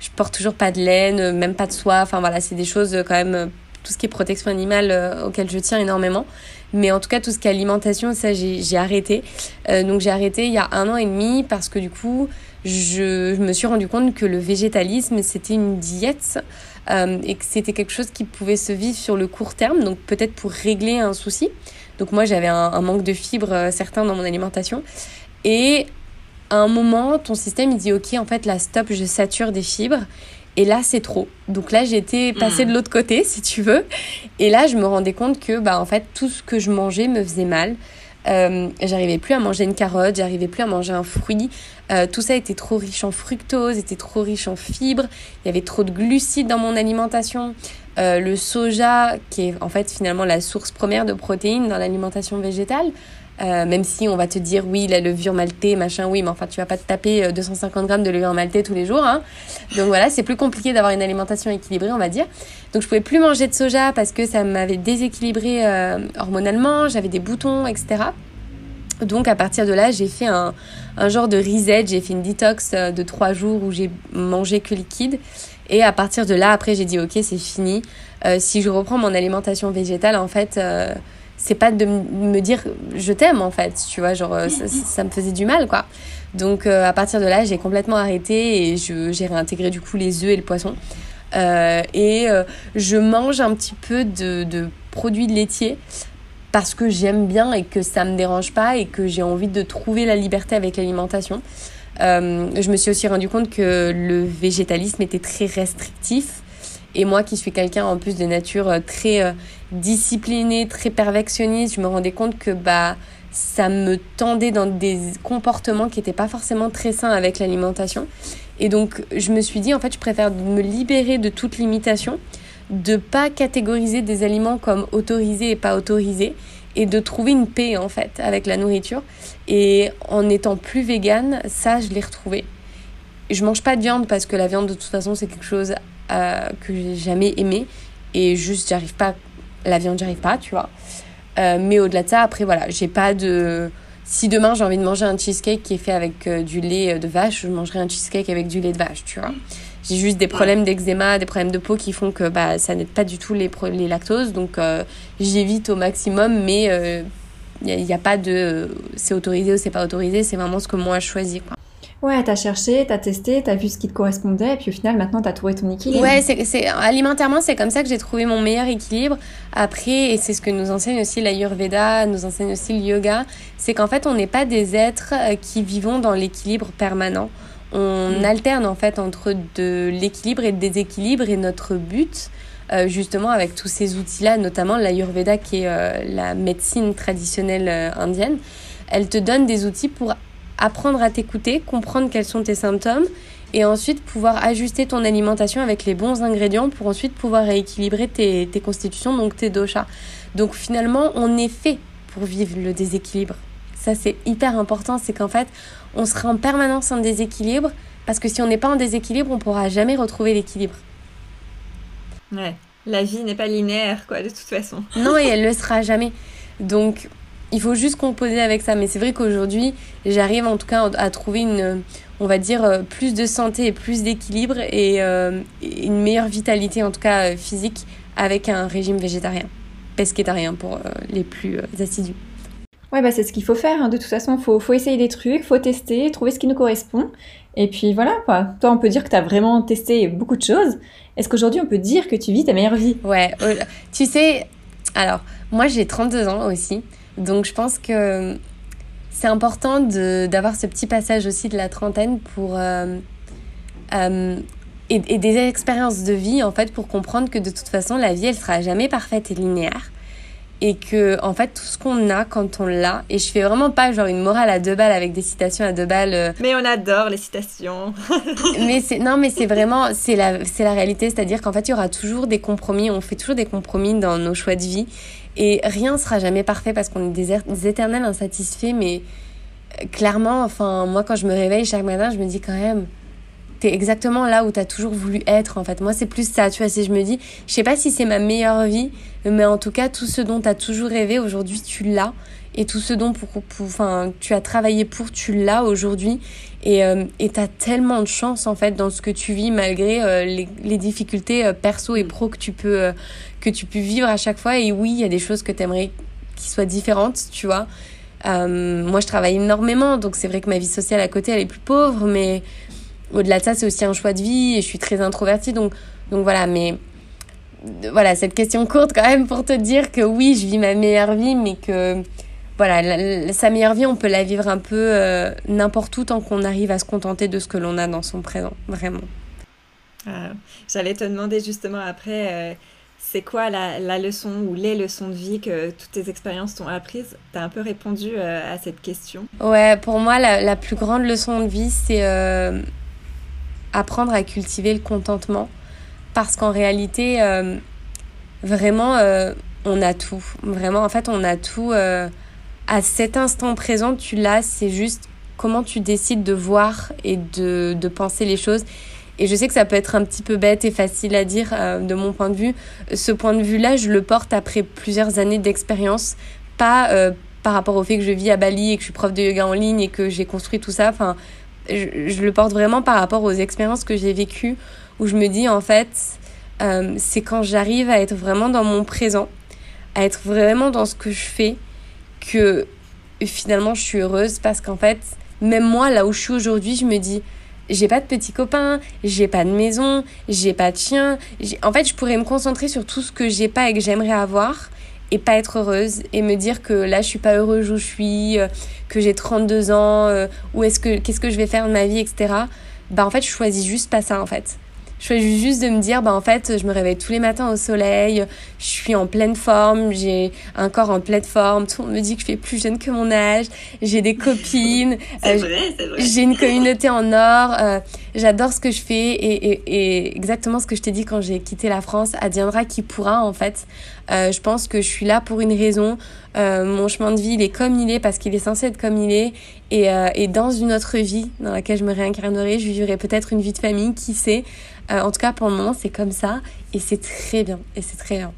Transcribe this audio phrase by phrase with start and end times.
[0.00, 2.00] je porte toujours pas de laine, même pas de soie.
[2.02, 3.50] Enfin voilà, c'est des choses quand même
[3.86, 6.26] tout ce qui est protection animale euh, auquel je tiens énormément.
[6.72, 9.22] Mais en tout cas, tout ce qui est alimentation, ça, j'ai arrêté.
[9.68, 12.28] Euh, donc, j'ai arrêté il y a un an et demi parce que du coup,
[12.64, 16.42] je, je me suis rendu compte que le végétalisme, c'était une diète
[16.90, 19.98] euh, et que c'était quelque chose qui pouvait se vivre sur le court terme, donc
[19.98, 21.50] peut-être pour régler un souci.
[21.98, 24.82] Donc, moi, j'avais un, manque de fibres certain dans mon alimentation.
[25.44, 25.86] Et
[26.50, 29.62] à un moment, ton système, il dit, OK, en fait, là, stop, je sature des
[29.62, 30.04] fibres.
[30.56, 31.28] Et là, c'est trop.
[31.48, 32.74] Donc là, j'étais passée de hmm.
[32.74, 33.84] l'autre côté, si tu veux.
[34.38, 37.08] Et là, je me rendais compte que, bah, en fait, tout ce que je mangeais
[37.08, 37.76] me faisait mal.
[38.26, 41.48] Euh, j'arrivais plus à manger une carotte, j'arrivais plus à manger un fruit.
[41.92, 45.06] Euh, tout ça était trop riche en fructose, était trop riche en fibres.
[45.44, 47.54] Il y avait trop de glucides dans mon alimentation.
[47.98, 52.38] Euh, le soja, qui est en fait finalement la source première de protéines dans l'alimentation
[52.38, 52.90] végétale,
[53.42, 56.46] euh, même si on va te dire oui la levure maltée machin oui mais enfin
[56.46, 59.20] tu vas pas te taper 250 euh, grammes de levure maltée tous les jours hein.
[59.76, 62.24] donc voilà c'est plus compliqué d'avoir une alimentation équilibrée on va dire.
[62.72, 67.08] Donc je pouvais plus manger de soja parce que ça m'avait déséquilibré euh, hormonalement j'avais
[67.08, 68.04] des boutons etc
[69.02, 70.54] donc à partir de là j'ai fait un,
[71.08, 75.18] genre de reset j'ai fait une détox de trois jours où j'ai mangé que liquide.
[75.68, 77.82] Et à partir de là après j'ai dit ok c'est fini.
[78.38, 80.58] Si je reprends mon alimentation végétale en fait
[81.46, 82.64] c'est pas de me dire
[82.96, 85.86] je t'aime en fait, tu vois, genre euh, ça, me faisait du mal quoi.
[86.34, 90.24] Donc euh, à partir de là, j'ai complètement arrêté et j'ai réintégré du coup les
[90.24, 90.74] œufs et le poisson.
[91.36, 92.26] Euh, et
[92.74, 95.78] je mange un petit peu de, de produits laitiers
[96.50, 99.62] parce que j'aime bien et que ça me dérange pas et que j'ai envie de
[99.62, 101.42] trouver la liberté avec l'alimentation.
[102.00, 106.42] je me suis aussi rendu compte que le végétalisme était très restrictif
[106.96, 109.32] et moi qui suis quelqu'un en plus de nature euh, très euh,
[109.70, 112.96] disciplinée, très perfectionniste, je me rendais compte que bah
[113.30, 118.06] ça me tendait dans des comportements qui n'étaient pas forcément très sains avec l'alimentation.
[118.58, 122.18] Et donc je me suis dit en fait je préfère me libérer de toute limitation,
[122.70, 126.34] de pas catégoriser des aliments comme autorisés et pas autorisés
[126.76, 129.02] et de trouver une paix en fait avec la nourriture.
[129.48, 132.46] Et en étant plus végane, ça je l'ai retrouvé.
[133.28, 135.74] Je mange pas de viande parce que la viande de toute façon c'est quelque chose
[136.10, 137.66] euh, que j'ai jamais aimé.
[138.14, 139.14] Et juste j'arrive pas
[139.64, 140.68] la viande j'arrive pas tu vois.
[141.38, 143.70] Euh, mais au-delà de ça après voilà j'ai pas de
[144.04, 146.98] si demain j'ai envie de manger un cheesecake qui est fait avec euh, du lait
[146.98, 149.32] de vache je mangerai un cheesecake avec du lait de vache tu vois.
[149.82, 152.88] J'ai juste des problèmes d'eczéma des problèmes de peau qui font que bah ça n'aide
[152.88, 154.32] pas du tout les les lactoses.
[154.32, 154.58] Donc
[155.20, 157.04] j'évite au maximum mais
[157.64, 160.68] il n'y a, a, pas de c'est autorisé ou c'est pas autorisé c'est vraiment ce
[160.68, 161.55] que moi je choisis quoi
[162.02, 164.98] Ouais, t'as cherché, t'as testé, t'as vu ce qui te correspondait, et puis au final,
[164.98, 166.02] maintenant, t'as trouvé ton équilibre.
[166.02, 169.16] Ouais, c'est, alimentairement, c'est comme ça que j'ai trouvé mon meilleur équilibre.
[169.54, 173.24] Après, et c'est ce que nous enseigne aussi l'Ayurveda, nous enseigne aussi le yoga,
[173.56, 177.30] c'est qu'en fait, on n'est pas des êtres euh, qui vivons dans l'équilibre permanent.
[177.72, 178.24] On mm.
[178.24, 182.28] alterne en fait entre de l'équilibre et le déséquilibre, et notre but,
[182.74, 188.36] euh, justement, avec tous ces outils-là, notamment l'Ayurveda, qui est euh, la médecine traditionnelle indienne,
[188.88, 190.14] elle te donne des outils pour
[190.58, 193.04] apprendre à t'écouter, comprendre quels sont tes symptômes
[193.52, 198.48] et ensuite pouvoir ajuster ton alimentation avec les bons ingrédients pour ensuite pouvoir rééquilibrer tes,
[198.50, 199.86] tes constitutions, donc tes doshas.
[200.34, 201.78] Donc finalement, on est fait
[202.12, 203.34] pour vivre le déséquilibre.
[203.74, 205.46] Ça, c'est hyper important, c'est qu'en fait,
[205.94, 207.70] on sera en permanence en déséquilibre
[208.04, 210.74] parce que si on n'est pas en déséquilibre, on pourra jamais retrouver l'équilibre.
[212.32, 212.54] Ouais,
[212.86, 214.82] la vie n'est pas linéaire, quoi, de toute façon.
[214.96, 216.12] Non, et elle le sera jamais.
[216.60, 217.08] Donc,
[217.52, 218.74] il faut juste composer avec ça.
[218.74, 221.82] Mais c'est vrai qu'aujourd'hui, j'arrive en tout cas à trouver une,
[222.20, 226.82] on va dire, euh, plus de santé et plus d'équilibre et euh, une meilleure vitalité,
[226.82, 229.44] en tout cas euh, physique, avec un régime végétarien,
[229.96, 230.78] pesquétarien pour
[231.10, 232.14] les plus assidus.
[232.92, 233.82] Ouais, bah c'est ce qu'il faut faire.
[233.82, 233.88] Hein.
[233.88, 236.54] De toute façon, il faut, faut, essayer des trucs, faut tester, trouver ce qui nous
[236.54, 237.10] correspond.
[237.56, 238.48] Et puis voilà, quoi.
[238.60, 240.78] Toi, on peut dire que tu as vraiment testé beaucoup de choses.
[241.16, 242.96] Est-ce qu'aujourd'hui, on peut dire que tu vis ta meilleure vie?
[243.04, 243.32] Ouais,
[243.92, 244.46] tu sais,
[244.94, 245.20] alors,
[245.52, 246.82] moi j'ai 32 ans aussi.
[247.18, 248.36] Donc je pense que
[249.10, 252.56] c'est important d'avoir ce petit passage aussi de la trentaine pour...
[252.56, 252.98] Euh,
[253.94, 254.36] euh,
[254.88, 258.14] et, et, des expériences de vie en fait pour comprendre que de toute façon la
[258.14, 259.90] vie elle sera jamais parfaite et linéaire.
[260.60, 263.70] Et que en fait tout ce qu'on a quand on l'a et je fais vraiment
[263.70, 266.54] pas genre une morale à deux balles avec des citations à deux balles euh, mais
[266.54, 267.92] on adore les citations.
[268.58, 271.10] Mais c'est non mais c'est vraiment c'est la c'est la réalité.
[271.10, 272.90] C'est-à-dire qu'en fait il y aura toujours des compromis.
[272.90, 274.86] On fait toujours des compromis dans nos choix de vie
[275.36, 279.02] et rien sera jamais parfait parce qu'on est des, des éternels insatisfaits mais
[279.82, 282.86] euh, clairement enfin moi quand je me réveille chaque matin je me dis quand même
[283.60, 285.80] t'es exactement là où t'as toujours voulu être en fait.
[285.80, 288.04] Moi c'est plus ça, tu vois, si je me dis, je sais pas si c'est
[288.04, 288.90] ma meilleure vie,
[289.24, 292.12] mais en tout cas tout ce dont t'as toujours rêvé aujourd'hui tu l'as
[292.54, 293.28] et tout ce dont pour,
[293.60, 296.20] enfin, tu as travaillé pour tu l'as aujourd'hui
[296.68, 300.48] Et tu as tellement de chance, en fait, dans ce que tu vis, malgré les,
[300.64, 302.92] les, difficultés perso et pro que tu, peux,
[303.40, 304.58] que tu peux vivre à chaque fois.
[304.58, 305.90] Et oui, il y a des choses que tu aimerais
[306.34, 307.66] qui soient différentes, tu vois.
[308.24, 311.46] moi, je travaille énormément, donc c'est vrai que ma vie sociale à côté, elle est
[311.46, 312.42] plus pauvre, mais
[313.12, 315.52] au-delà de ça, c'est aussi un choix de vie et je suis très introvertie.
[315.52, 315.72] Donc,
[316.10, 316.76] donc voilà, mais
[317.92, 321.14] voilà, cette question courte quand même pour te dire que oui, je vis ma meilleure
[321.14, 322.02] vie, mais que
[322.56, 326.42] voilà, sa meilleure vie, on peut la vivre un peu euh, n'importe où tant qu'on
[326.42, 329.02] arrive à se contenter de ce que l'on a dans son présent, vraiment.
[330.06, 330.30] Ah,
[330.72, 332.54] j'allais te demander justement après, euh,
[332.98, 336.66] c'est quoi la, la, leçon ou les leçons de vie que toutes tes expériences t'ont
[336.66, 337.18] apprises?
[337.32, 339.26] Tu as un peu répondu euh, à cette question.
[339.38, 342.02] Ouais, pour moi, la, la plus grande leçon de vie, c'est
[343.74, 345.50] apprendre à cultiver le contentement
[346.14, 347.20] parce qu'en réalité,
[348.42, 348.96] vraiment,
[349.66, 350.24] on a tout.
[350.42, 351.74] Vraiment, en fait, on a tout.
[352.70, 357.16] Euh, à cet instant présent, tu l'as, c'est juste comment tu décides de voir et
[357.16, 358.64] de, de, penser les choses.
[359.18, 361.50] Et je sais que ça peut être un petit peu bête et facile à dire
[361.50, 362.54] de mon point de vue.
[362.92, 366.16] Ce point de vue-là, je le porte après plusieurs années d'expérience,
[366.58, 366.90] pas
[367.46, 369.22] par rapport au fait que je vis à Bali et que je suis prof de
[369.22, 370.90] yoga en ligne et que j'ai construit tout ça.
[370.90, 371.14] Enfin,
[371.70, 374.56] je, le porte vraiment par rapport aux expériences que j'ai vécues
[374.98, 375.88] où je me dis en fait,
[376.60, 379.28] euh, c'est quand j'arrive à être vraiment dans mon présent,
[379.94, 381.54] à être vraiment dans ce que je fais,
[382.26, 382.66] que
[383.24, 384.98] finalement je suis heureuse parce qu'en fait,
[385.40, 387.22] même moi, là où je suis aujourd'hui, je me dis,
[387.68, 391.18] j'ai pas de petits copains, j'ai pas de maison, j'ai pas de chien.
[391.62, 394.12] En fait, je pourrais me concentrer sur tout ce que j'ai pas et que j'aimerais
[394.12, 394.70] avoir
[395.10, 397.84] et pas être heureuse et me dire que là je suis pas heureuse où je
[397.84, 398.48] suis, euh,
[398.88, 401.86] que j'ai 32 ans, euh, ou est-ce que qu'est-ce que je vais faire de ma
[401.86, 402.34] vie, etc.
[402.90, 404.58] Bah en fait je choisis juste pas ça en fait.
[404.98, 407.50] Je choisis juste de me dire, bah en fait, je me réveille tous les matins
[407.50, 408.24] au soleil,
[408.58, 412.00] je suis en pleine forme, j'ai un corps en pleine forme, tout le monde me
[412.00, 413.46] dit que je fais plus jeune que mon âge,
[413.82, 415.38] j'ai des copines, euh,
[415.98, 417.80] j'ai une communauté en or, euh,
[418.14, 421.20] j'adore ce que je fais et, et, et, exactement ce que je t'ai dit quand
[421.20, 423.66] j'ai quitté la France, adviendra qui pourra en fait.
[424.10, 425.98] Euh, je pense que je suis là pour une raison.
[426.36, 428.78] Euh, mon chemin de vie, il est comme il est parce qu'il est censé être
[428.78, 429.32] comme il est.
[429.70, 433.32] Et, euh, et dans une autre vie dans laquelle je me réincarnerai, je vivrai peut-être
[433.32, 434.44] une vie de famille, qui sait.
[434.90, 436.40] Euh, en tout cas, pour le moment, c'est comme ça.
[436.74, 437.58] Et c'est très bien.
[437.74, 438.32] Et c'est très bien.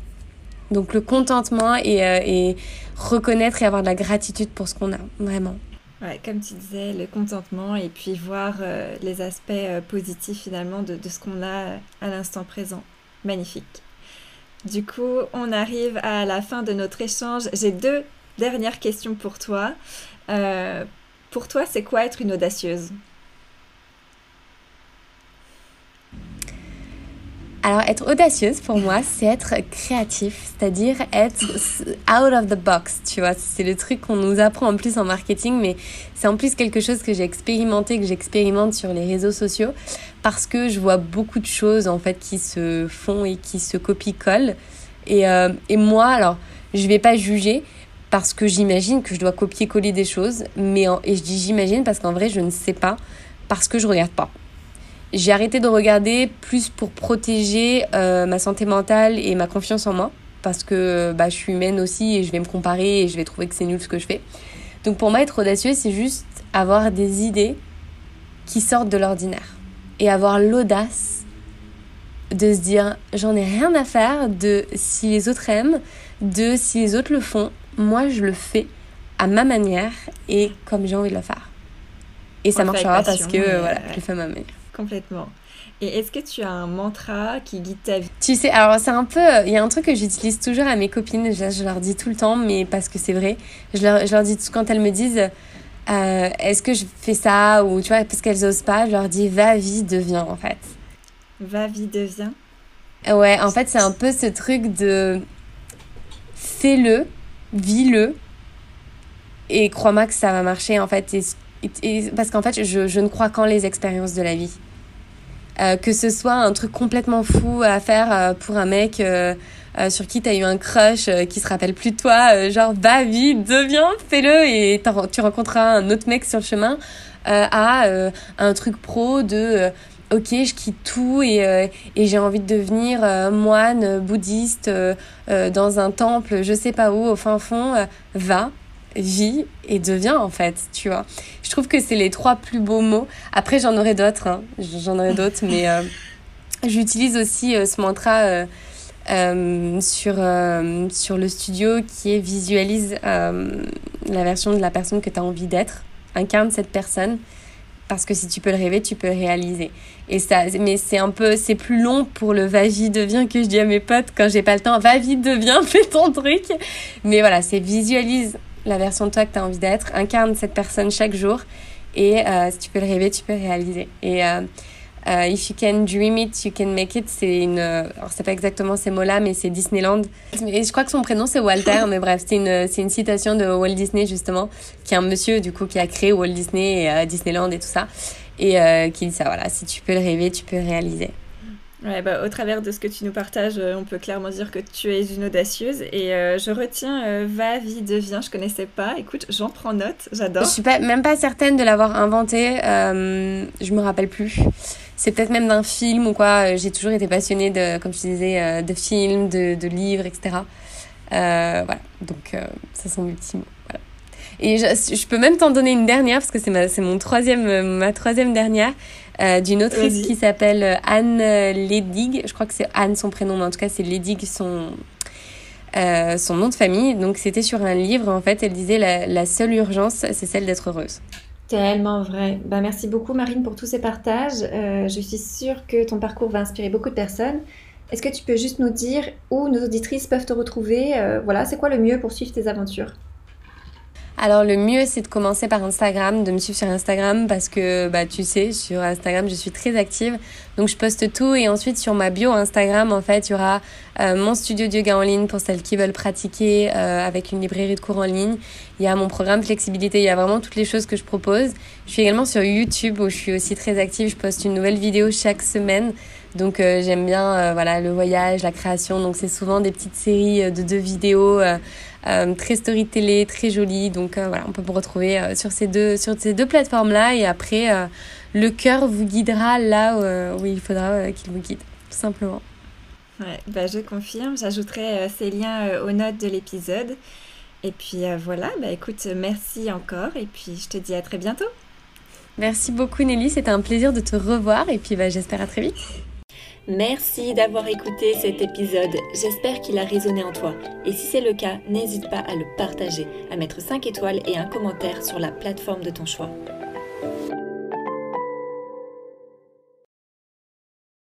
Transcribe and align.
Donc 0.70 0.94
le 0.94 1.00
contentement 1.00 1.76
et, 1.76 2.56
reconnaître 2.96 3.62
et 3.62 3.66
avoir 3.66 3.82
de 3.82 3.86
la 3.86 3.94
gratitude 3.94 4.50
pour 4.50 4.68
ce 4.68 4.74
qu'on 4.74 4.92
a, 4.92 4.98
vraiment. 5.18 5.56
Ouais, 6.02 6.20
comme 6.22 6.40
tu 6.40 6.54
disais, 6.54 6.92
le 6.92 7.06
contentement 7.06 7.74
et 7.74 7.88
puis 7.88 8.14
voir 8.14 8.56
les 9.02 9.22
aspects 9.22 9.52
positifs 9.88 10.42
finalement 10.42 10.82
de 10.82 11.08
ce 11.08 11.18
qu'on 11.18 11.42
a 11.42 11.78
à 12.02 12.08
l'instant 12.08 12.44
présent. 12.44 12.82
Magnifique. 13.24 13.82
Du 14.64 14.84
coup, 14.84 15.20
on 15.32 15.52
arrive 15.52 15.98
à 16.02 16.24
la 16.24 16.42
fin 16.42 16.62
de 16.62 16.72
notre 16.72 17.00
échange. 17.00 17.48
J'ai 17.52 17.72
deux 17.72 18.04
dernières 18.38 18.80
questions 18.80 19.14
pour 19.14 19.38
toi. 19.38 19.74
pour 21.30 21.48
toi, 21.48 21.64
c'est 21.66 21.82
quoi 21.82 22.04
être 22.04 22.20
une 22.22 22.32
audacieuse? 22.32 22.90
Alors, 27.64 27.80
être 27.82 28.08
audacieuse 28.10 28.60
pour 28.60 28.78
moi, 28.78 29.00
c'est 29.02 29.26
être 29.26 29.54
créatif, 29.70 30.52
c'est-à-dire 30.58 30.96
être 31.12 31.44
out 32.08 32.32
of 32.32 32.46
the 32.46 32.56
box, 32.56 33.00
tu 33.04 33.20
vois. 33.20 33.34
C'est 33.34 33.64
le 33.64 33.74
truc 33.74 34.00
qu'on 34.00 34.16
nous 34.16 34.38
apprend 34.38 34.68
en 34.68 34.76
plus 34.76 34.96
en 34.96 35.04
marketing, 35.04 35.60
mais 35.60 35.76
c'est 36.14 36.28
en 36.28 36.36
plus 36.36 36.54
quelque 36.54 36.80
chose 36.80 37.02
que 37.02 37.12
j'ai 37.12 37.24
expérimenté, 37.24 37.98
que 37.98 38.06
j'expérimente 38.06 38.74
sur 38.74 38.92
les 38.94 39.04
réseaux 39.04 39.32
sociaux, 39.32 39.70
parce 40.22 40.46
que 40.46 40.68
je 40.68 40.78
vois 40.78 40.98
beaucoup 40.98 41.40
de 41.40 41.46
choses 41.46 41.88
en 41.88 41.98
fait 41.98 42.18
qui 42.18 42.38
se 42.38 42.86
font 42.88 43.24
et 43.24 43.36
qui 43.36 43.58
se 43.58 43.76
copient-collent. 43.76 44.54
Et, 45.06 45.28
euh, 45.28 45.50
et 45.68 45.76
moi, 45.76 46.06
alors, 46.06 46.38
je 46.74 46.86
vais 46.86 47.00
pas 47.00 47.16
juger, 47.16 47.64
parce 48.10 48.32
que 48.34 48.46
j'imagine 48.46 49.02
que 49.02 49.14
je 49.14 49.20
dois 49.20 49.32
copier-coller 49.32 49.92
des 49.92 50.04
choses, 50.04 50.44
mais 50.56 50.86
et 51.04 51.16
je 51.16 51.22
dis 51.22 51.38
j'imagine 51.38 51.84
parce 51.84 51.98
qu'en 51.98 52.12
vrai, 52.12 52.28
je 52.28 52.40
ne 52.40 52.50
sais 52.50 52.72
pas, 52.72 52.96
parce 53.48 53.68
que 53.68 53.78
je 53.78 53.86
regarde 53.86 54.10
pas. 54.10 54.30
J'ai 55.12 55.32
arrêté 55.32 55.60
de 55.60 55.68
regarder 55.68 56.30
plus 56.40 56.68
pour 56.68 56.90
protéger 56.90 57.84
euh, 57.94 58.26
ma 58.26 58.38
santé 58.38 58.66
mentale 58.66 59.18
et 59.18 59.34
ma 59.34 59.46
confiance 59.46 59.86
en 59.86 59.94
moi 59.94 60.10
parce 60.42 60.62
que 60.64 61.12
bah, 61.16 61.28
je 61.28 61.34
suis 61.34 61.52
humaine 61.52 61.80
aussi 61.80 62.16
et 62.16 62.24
je 62.24 62.32
vais 62.32 62.38
me 62.38 62.44
comparer 62.44 63.02
et 63.02 63.08
je 63.08 63.16
vais 63.16 63.24
trouver 63.24 63.48
que 63.48 63.54
c'est 63.54 63.64
nul 63.64 63.80
ce 63.80 63.88
que 63.88 63.98
je 63.98 64.06
fais. 64.06 64.20
Donc 64.84 64.96
pour 64.96 65.10
moi, 65.10 65.22
être 65.22 65.40
audacieux, 65.40 65.72
c'est 65.74 65.92
juste 65.92 66.26
avoir 66.52 66.90
des 66.90 67.22
idées 67.22 67.56
qui 68.46 68.60
sortent 68.60 68.88
de 68.88 68.96
l'ordinaire 68.96 69.56
et 69.98 70.10
avoir 70.10 70.38
l'audace 70.38 71.24
de 72.30 72.52
se 72.52 72.60
dire 72.60 72.96
j'en 73.14 73.34
ai 73.34 73.44
rien 73.44 73.74
à 73.74 73.84
faire 73.84 74.28
de 74.28 74.66
si 74.74 75.10
les 75.10 75.28
autres 75.28 75.48
aiment, 75.48 75.80
de 76.20 76.54
si 76.56 76.80
les 76.80 76.94
autres 76.94 77.12
le 77.12 77.20
font, 77.20 77.50
moi 77.76 78.08
je 78.08 78.24
le 78.24 78.32
fais 78.32 78.66
à 79.18 79.26
ma 79.26 79.44
manière 79.44 79.92
et 80.28 80.52
comme 80.64 80.86
j'ai 80.86 80.96
envie 80.96 81.10
de 81.10 81.14
le 81.14 81.22
faire. 81.22 81.48
Et 82.44 82.52
ça 82.52 82.64
marchera 82.64 83.02
parce 83.02 83.26
que 83.26 83.58
voilà, 83.60 83.80
je 83.90 83.96
le 83.96 84.00
fais 84.00 84.12
à 84.12 84.16
ma 84.16 84.28
manière. 84.28 84.44
Complètement. 84.78 85.28
Et 85.80 85.98
est-ce 85.98 86.12
que 86.12 86.20
tu 86.20 86.42
as 86.42 86.50
un 86.50 86.68
mantra 86.68 87.40
qui 87.44 87.58
guide 87.58 87.82
ta 87.82 87.98
vie? 87.98 88.08
Tu 88.20 88.36
sais, 88.36 88.48
alors 88.50 88.78
c'est 88.78 88.92
un 88.92 89.04
peu. 89.04 89.18
Il 89.44 89.52
y 89.52 89.56
a 89.56 89.64
un 89.64 89.68
truc 89.68 89.86
que 89.86 89.94
j'utilise 89.96 90.38
toujours 90.38 90.68
à 90.68 90.76
mes 90.76 90.88
copines, 90.88 91.32
je, 91.32 91.50
je, 91.50 91.64
leur 91.64 91.80
dis 91.80 91.96
tout 91.96 92.08
le 92.08 92.14
temps, 92.14 92.36
mais 92.36 92.64
parce 92.64 92.88
que 92.88 92.96
c'est 92.96 93.12
vrai. 93.12 93.36
Je 93.74 93.82
leur, 93.82 94.06
je 94.06 94.12
leur 94.12 94.22
dis 94.22 94.36
tout 94.36 94.52
quand 94.52 94.70
elles 94.70 94.80
me 94.80 94.90
disent 94.90 95.18
euh, 95.18 96.30
Est-ce 96.38 96.62
que 96.62 96.74
je 96.74 96.84
fais 97.00 97.14
ça 97.14 97.64
Ou 97.64 97.80
tu 97.80 97.88
vois, 97.88 98.04
parce 98.04 98.20
qu'elles 98.20 98.44
osent 98.44 98.62
pas, 98.62 98.86
je 98.86 98.92
leur 98.92 99.08
dis 99.08 99.28
Va, 99.28 99.56
vie, 99.56 99.82
deviens 99.82 100.22
en 100.22 100.36
fait. 100.36 100.58
Va, 101.40 101.66
vie, 101.66 101.88
deviens 101.88 102.32
Ouais, 103.08 103.40
en 103.40 103.50
fait, 103.50 103.68
c'est 103.68 103.80
un 103.80 103.90
peu 103.90 104.12
ce 104.12 104.26
truc 104.26 104.74
de 104.74 105.20
fais-le, 106.36 107.08
vis-le, 107.52 108.14
et 109.50 109.70
crois-moi 109.70 110.06
que 110.06 110.14
ça 110.14 110.30
va 110.30 110.44
marcher 110.44 110.78
en 110.78 110.86
fait. 110.86 111.16
Et, 111.82 112.10
parce 112.14 112.30
qu'en 112.30 112.42
fait, 112.42 112.62
je, 112.62 112.86
je 112.86 113.00
ne 113.00 113.08
crois 113.08 113.28
qu'en 113.28 113.44
les 113.44 113.66
expériences 113.66 114.14
de 114.14 114.22
la 114.22 114.36
vie. 114.36 114.52
Euh, 115.60 115.76
que 115.76 115.92
ce 115.92 116.08
soit 116.08 116.34
un 116.34 116.52
truc 116.52 116.70
complètement 116.70 117.24
fou 117.24 117.62
à 117.64 117.80
faire 117.80 118.12
euh, 118.12 118.32
pour 118.32 118.56
un 118.56 118.64
mec 118.64 119.00
euh, 119.00 119.34
sur 119.88 120.06
qui 120.06 120.22
tu 120.22 120.28
as 120.28 120.34
eu 120.34 120.44
un 120.44 120.56
crush 120.56 121.08
qui 121.28 121.40
se 121.40 121.48
rappelle 121.48 121.74
plus 121.74 121.92
de 121.92 121.96
toi, 121.96 122.48
genre 122.48 122.74
va 122.80 123.04
vite, 123.04 123.44
deviens, 123.44 123.88
fais-le 124.08 124.44
et 124.44 124.82
tu 125.12 125.20
rencontreras 125.20 125.76
un 125.76 125.90
autre 125.90 126.08
mec 126.08 126.24
sur 126.24 126.40
le 126.40 126.44
chemin, 126.44 126.78
à 127.24 127.84
un 128.38 128.54
truc 128.54 128.76
pro 128.82 129.22
de 129.22 129.70
ok, 130.10 130.26
je 130.30 130.54
quitte 130.54 130.82
tout 130.82 131.22
et 131.22 131.70
j'ai 131.94 132.18
envie 132.18 132.40
de 132.40 132.56
devenir 132.56 133.02
moine 133.30 134.00
bouddhiste 134.00 134.68
dans 135.28 135.78
un 135.78 135.92
temple, 135.92 136.42
je 136.42 136.54
sais 136.54 136.72
pas 136.72 136.90
où, 136.90 137.06
au 137.06 137.14
fin 137.14 137.38
fond, 137.38 137.74
va, 138.14 138.50
vis 139.00 139.44
et 139.66 139.78
deviens 139.78 140.18
en 140.18 140.28
fait, 140.28 140.56
tu 140.72 140.88
vois. 140.88 141.04
Je 141.42 141.50
trouve 141.50 141.68
que 141.68 141.80
c'est 141.80 141.96
les 141.96 142.10
trois 142.10 142.36
plus 142.36 142.60
beaux 142.60 142.80
mots. 142.80 143.06
Après, 143.32 143.58
j'en 143.58 143.76
aurai 143.76 143.94
d'autres, 143.94 144.26
hein. 144.26 144.42
j'en 144.58 144.98
aurai 144.98 145.14
d'autres, 145.14 145.40
mais 145.42 145.68
euh, 145.68 145.82
j'utilise 146.66 147.16
aussi 147.16 147.54
euh, 147.54 147.66
ce 147.66 147.80
mantra 147.80 148.46
euh, 149.10 149.80
sur, 149.80 150.14
sur 150.92 151.16
le 151.16 151.28
studio 151.28 151.80
qui 151.82 152.14
est 152.14 152.18
visualise 152.18 152.96
la 153.02 154.24
version 154.24 154.52
de 154.52 154.58
la 154.58 154.70
personne 154.70 155.00
que 155.00 155.10
tu 155.10 155.18
as 155.18 155.24
envie 155.24 155.46
d'être, 155.46 155.82
incarne 156.14 156.50
cette 156.50 156.68
personne 156.68 157.18
parce 157.88 158.04
que 158.04 158.14
si 158.14 158.28
tu 158.28 158.40
peux 158.40 158.50
le 158.50 158.56
rêver, 158.56 158.82
tu 158.82 158.94
peux 158.94 159.08
le 159.08 159.14
réaliser. 159.14 159.70
Et 160.08 160.18
ça, 160.18 160.44
mais 160.60 160.76
c'est 160.76 160.98
un 160.98 161.10
peu, 161.10 161.36
c'est 161.36 161.54
plus 161.54 161.82
long 161.82 162.04
pour 162.04 162.34
le 162.34 162.44
va-y 162.44 162.90
devient 162.90 163.26
que 163.28 163.42
je 163.42 163.48
dis 163.48 163.58
à 163.58 163.64
mes 163.64 163.80
potes 163.80 164.08
quand 164.14 164.28
j'ai 164.28 164.42
pas 164.42 164.54
le 164.54 164.60
temps, 164.60 164.78
va 164.78 164.98
vite 164.98 165.22
deviens, 165.22 165.62
fais 165.66 165.84
ton 165.84 166.12
truc. 166.12 166.44
Mais 167.02 167.20
voilà, 167.20 167.42
c'est 167.42 167.58
visualise 167.58 168.38
la 168.68 168.78
version 168.78 169.06
de 169.06 169.10
toi 169.10 169.26
que 169.26 169.32
tu 169.32 169.38
as 169.38 169.44
envie 169.44 169.58
d'être, 169.58 169.90
incarne 169.94 170.34
cette 170.34 170.54
personne 170.54 170.90
chaque 170.90 171.14
jour 171.14 171.40
et 171.94 172.26
euh, 172.26 172.50
si 172.50 172.58
tu 172.58 172.70
peux 172.70 172.80
le 172.80 172.86
rêver, 172.86 173.10
tu 173.10 173.24
peux 173.24 173.34
réaliser. 173.34 173.88
Et 174.02 174.24
euh, 174.24 174.42
euh, 175.08 175.26
If 175.26 175.50
you 175.50 175.56
can 175.58 175.84
dream 175.84 176.18
it, 176.18 176.44
you 176.44 176.52
can 176.56 176.66
make 176.66 176.94
it, 176.94 177.08
c'est 177.08 177.42
une. 177.42 177.58
Alors, 177.58 178.10
c'est 178.10 178.22
pas 178.22 178.32
exactement 178.32 178.76
ces 178.76 178.90
mots-là, 178.90 179.20
mais 179.20 179.34
c'est 179.34 179.50
Disneyland. 179.50 180.02
Et 180.46 180.62
je 180.62 180.70
crois 180.70 180.84
que 180.84 180.90
son 180.90 181.02
prénom, 181.02 181.26
c'est 181.26 181.40
Walter, 181.40 181.84
mais 181.88 181.98
bref, 181.98 182.22
c'est 182.26 182.36
une, 182.36 182.68
c'est 182.68 182.82
une 182.82 182.90
citation 182.90 183.34
de 183.34 183.46
Walt 183.46 183.74
Disney, 183.74 184.06
justement, 184.06 184.48
qui 184.84 184.94
est 184.94 184.96
un 184.96 185.02
monsieur, 185.02 185.40
du 185.40 185.52
coup, 185.52 185.66
qui 185.66 185.78
a 185.78 185.86
créé 185.86 186.12
Walt 186.12 186.28
Disney 186.28 186.84
et 186.84 187.06
Disneyland 187.06 187.50
et 187.50 187.58
tout 187.58 187.66
ça. 187.66 187.88
Et 188.38 188.56
qui 188.92 189.06
dit 189.06 189.12
ça, 189.14 189.24
voilà, 189.24 189.48
si 189.48 189.66
tu 189.66 189.80
peux 189.80 189.94
le 189.94 189.98
rêver, 189.98 190.30
tu 190.30 190.44
peux 190.44 190.58
réaliser. 190.58 191.10
Ouais, 191.84 192.02
bah, 192.02 192.24
au 192.24 192.28
travers 192.28 192.60
de 192.60 192.72
ce 192.72 192.80
que 192.80 192.88
tu 192.88 193.04
nous 193.04 193.12
partages, 193.12 193.54
euh, 193.56 193.76
on 193.78 193.84
peut 193.84 193.98
clairement 193.98 194.30
dire 194.30 194.50
que 194.50 194.58
tu 194.58 194.92
es 194.92 195.14
une 195.14 195.26
audacieuse. 195.26 195.82
Et 195.92 196.12
euh, 196.12 196.36
je 196.36 196.50
retiens 196.50 197.04
euh, 197.06 197.26
Va, 197.28 197.58
vie, 197.58 197.82
devient. 197.82 198.18
Je 198.24 198.30
connaissais 198.30 198.66
pas. 198.66 198.94
Écoute, 198.98 199.26
j'en 199.28 199.48
prends 199.48 199.72
note. 199.72 200.08
J'adore. 200.10 200.42
Je 200.42 200.48
suis 200.48 200.62
pas, 200.62 200.80
même 200.80 201.02
pas 201.02 201.14
certaine 201.14 201.56
de 201.56 201.62
l'avoir 201.62 201.94
inventé. 201.94 202.58
je 202.60 203.72
me 203.72 203.80
rappelle 203.80 204.08
plus. 204.08 204.40
C'est 204.96 205.12
peut-être 205.12 205.30
même 205.30 205.46
d'un 205.46 205.62
film 205.62 206.08
ou 206.08 206.14
quoi. 206.14 206.56
J'ai 206.56 206.72
toujours 206.72 206.90
été 206.90 207.06
passionnée 207.06 207.50
de, 207.50 207.78
comme 207.78 207.92
je 207.92 208.00
disais, 208.00 208.62
de 208.64 208.74
films, 208.74 209.28
de, 209.28 209.68
livres, 209.68 210.06
etc. 210.06 210.38
voilà. 211.10 211.78
Donc, 212.00 212.36
ça 212.72 212.88
sont 212.88 213.02
mes 213.02 213.12
petits 213.12 213.36
mots. 213.36 213.44
Et 214.40 214.56
je, 214.58 215.06
peux 215.06 215.18
même 215.18 215.36
t'en 215.36 215.50
donner 215.50 215.72
une 215.72 215.86
dernière 215.86 216.18
parce 216.18 216.30
que 216.30 216.38
c'est 216.38 216.50
ma, 216.50 216.66
ma 217.62 217.92
troisième 217.92 218.32
dernière. 218.32 218.72
Euh, 219.20 219.40
d'une 219.40 219.64
autrice 219.64 220.06
qui 220.06 220.14
s'appelle 220.14 220.62
euh, 220.62 220.74
Anne 220.84 221.20
euh, 221.20 221.52
Ledig. 221.52 222.22
Je 222.24 222.32
crois 222.32 222.46
que 222.46 222.54
c'est 222.54 222.68
Anne 222.72 222.94
son 222.94 223.10
prénom, 223.10 223.36
mais 223.36 223.44
en 223.44 223.50
tout 223.50 223.58
cas 223.58 223.68
c'est 223.68 223.82
Ledig 223.82 224.24
son, 224.24 224.68
son 225.74 226.34
nom 226.36 226.48
de 226.48 226.54
famille. 226.54 226.94
Donc 226.94 227.18
c'était 227.18 227.42
sur 227.42 227.62
un 227.62 227.74
livre, 227.74 228.08
en 228.12 228.20
fait, 228.20 228.42
elle 228.42 228.52
disait 228.52 228.78
la, 228.78 229.06
la 229.06 229.26
seule 229.26 229.54
urgence, 229.54 230.06
c'est 230.12 230.26
celle 230.26 230.46
d'être 230.46 230.68
heureuse. 230.70 231.00
Tellement 231.48 232.02
vrai. 232.02 232.38
Ben, 232.44 232.60
merci 232.60 232.86
beaucoup 232.86 233.14
Marine 233.14 233.42
pour 233.42 233.56
tous 233.56 233.66
ces 233.66 233.80
partages. 233.80 234.42
je 234.42 235.00
suis 235.00 235.18
sûre 235.18 235.66
que 235.66 235.84
ton 235.84 235.98
parcours 235.98 236.30
va 236.30 236.40
inspirer 236.40 236.68
beaucoup 236.68 236.90
de 236.90 236.94
personnes. 236.94 237.40
Est-ce 237.90 238.02
que 238.02 238.10
tu 238.10 238.22
peux 238.22 238.36
juste 238.36 238.58
nous 238.58 238.70
dire 238.70 239.02
où 239.30 239.48
nos 239.48 239.64
auditrices 239.64 240.06
peuvent 240.06 240.26
te 240.26 240.32
retrouver? 240.32 240.92
Voilà, 241.24 241.44
c'est 241.44 241.56
quoi 241.56 241.70
le 241.70 241.78
mieux 241.78 241.98
pour 241.98 242.12
suivre 242.12 242.32
tes 242.32 242.46
aventures? 242.46 242.92
Alors 244.20 244.42
le 244.42 244.56
mieux 244.56 244.84
c'est 244.84 245.02
de 245.02 245.08
commencer 245.08 245.46
par 245.46 245.62
Instagram, 245.62 246.24
de 246.24 246.32
me 246.32 246.38
suivre 246.38 246.58
sur 246.58 246.68
Instagram 246.68 247.26
parce 247.28 247.48
que 247.48 247.88
bah 247.88 248.04
tu 248.04 248.24
sais 248.24 248.52
sur 248.52 248.80
Instagram 248.80 249.28
je 249.28 249.34
suis 249.34 249.52
très 249.52 249.76
active 249.76 250.18
donc 250.56 250.68
je 250.68 250.76
poste 250.76 251.12
tout 251.12 251.36
et 251.36 251.48
ensuite 251.48 251.78
sur 251.78 251.94
ma 251.94 252.10
bio 252.10 252.32
Instagram 252.32 252.92
en 252.92 253.00
fait 253.00 253.28
il 253.28 253.32
y 253.32 253.34
aura 253.36 253.60
euh, 254.00 254.16
mon 254.16 254.34
studio 254.34 254.66
de 254.66 254.76
yoga 254.76 254.98
en 254.98 255.02
ligne 255.02 255.26
pour 255.28 255.40
celles 255.40 255.62
qui 255.62 255.76
veulent 255.76 255.92
pratiquer 255.92 256.70
euh, 256.74 257.06
avec 257.06 257.30
une 257.30 257.40
librairie 257.40 257.74
de 257.74 257.80
cours 257.80 257.98
en 257.98 258.04
ligne. 258.04 258.36
Il 258.80 258.84
y 258.84 258.88
a 258.88 258.94
mon 258.94 259.08
programme 259.08 259.42
flexibilité, 259.42 259.98
il 259.98 260.04
y 260.04 260.08
a 260.08 260.16
vraiment 260.16 260.40
toutes 260.40 260.54
les 260.56 260.64
choses 260.64 260.86
que 260.86 260.96
je 260.96 261.04
propose. 261.04 261.50
Je 261.86 261.92
suis 261.92 262.02
également 262.02 262.24
sur 262.24 262.42
YouTube 262.42 263.00
où 263.00 263.08
je 263.08 263.16
suis 263.16 263.32
aussi 263.32 263.56
très 263.56 263.80
active, 263.80 264.08
je 264.08 264.16
poste 264.16 264.44
une 264.44 264.54
nouvelle 264.54 264.78
vidéo 264.78 265.10
chaque 265.10 265.42
semaine. 265.42 265.92
Donc 266.36 266.60
euh, 266.60 266.82
j'aime 266.82 267.06
bien 267.06 267.52
voilà 267.54 267.80
le 267.80 267.90
voyage, 267.90 268.42
la 268.42 268.52
création. 268.52 269.00
Donc 269.00 269.16
c'est 269.16 269.28
souvent 269.28 269.60
des 269.60 269.72
petites 269.72 269.96
séries 269.96 270.52
de 270.52 270.62
deux 270.62 270.76
vidéos 270.76 271.40
très 272.04 272.56
story 272.56 272.86
télé, 272.86 273.26
très 273.26 273.50
jolie. 273.50 273.90
Donc 273.90 274.18
euh, 274.18 274.28
voilà, 274.28 274.44
on 274.48 274.52
peut 274.52 274.62
vous 274.62 274.72
retrouver 274.72 275.18
euh, 275.18 275.34
sur 275.34 275.52
ces 275.52 275.66
deux, 275.66 275.96
sur 275.96 276.14
ces 276.18 276.34
deux 276.34 276.46
plateformes-là. 276.46 277.14
Et 277.14 277.26
après, 277.26 277.88
le 278.34 278.48
cœur 278.50 278.86
vous 278.86 279.04
guidera 279.04 279.58
là 279.58 280.36
où 280.36 280.46
il 280.46 280.60
faudra 280.60 281.12
qu'il 281.12 281.32
vous 281.32 281.40
guide, 281.40 281.58
tout 281.58 281.98
simplement. 281.98 282.42
Ouais, 283.20 283.38
bah, 283.48 283.66
je 283.66 283.80
confirme. 283.80 284.36
J'ajouterai 284.36 285.08
ces 285.08 285.30
liens 285.30 285.80
aux 285.82 285.92
notes 285.92 286.18
de 286.18 286.28
l'épisode. 286.28 286.96
Et 287.64 287.72
puis 287.72 288.04
voilà, 288.24 288.50
bah, 288.60 288.70
écoute, 288.70 289.06
merci 289.16 289.72
encore. 289.72 290.16
Et 290.16 290.26
puis 290.26 290.56
je 290.56 290.68
te 290.68 290.78
dis 290.78 290.94
à 290.94 291.02
très 291.02 291.18
bientôt. 291.18 291.48
Merci 292.38 292.70
beaucoup 292.70 293.02
Nelly, 293.02 293.30
c'était 293.30 293.50
un 293.50 293.60
plaisir 293.60 293.92
de 293.92 293.98
te 293.98 294.14
revoir 294.14 294.68
et 294.68 294.78
puis 294.78 294.94
bah, 294.94 295.08
j'espère 295.08 295.40
à 295.40 295.48
très 295.48 295.60
vite. 295.60 295.74
Merci 296.68 297.32
d'avoir 297.32 297.66
écouté 297.66 298.12
cet 298.12 298.42
épisode, 298.42 298.94
j'espère 299.14 299.62
qu'il 299.62 299.78
a 299.78 299.84
résonné 299.84 300.22
en 300.22 300.32
toi. 300.32 300.52
Et 300.84 300.92
si 300.92 301.06
c'est 301.06 301.22
le 301.22 301.32
cas, 301.32 301.56
n'hésite 301.66 302.10
pas 302.10 302.18
à 302.18 302.34
le 302.34 302.44
partager, 302.58 303.06
à 303.30 303.36
mettre 303.36 303.62
5 303.62 303.86
étoiles 303.86 304.20
et 304.26 304.36
un 304.36 304.44
commentaire 304.44 305.02
sur 305.02 305.18
la 305.18 305.32
plateforme 305.32 305.82
de 305.82 305.88
ton 305.88 306.04
choix. 306.04 306.28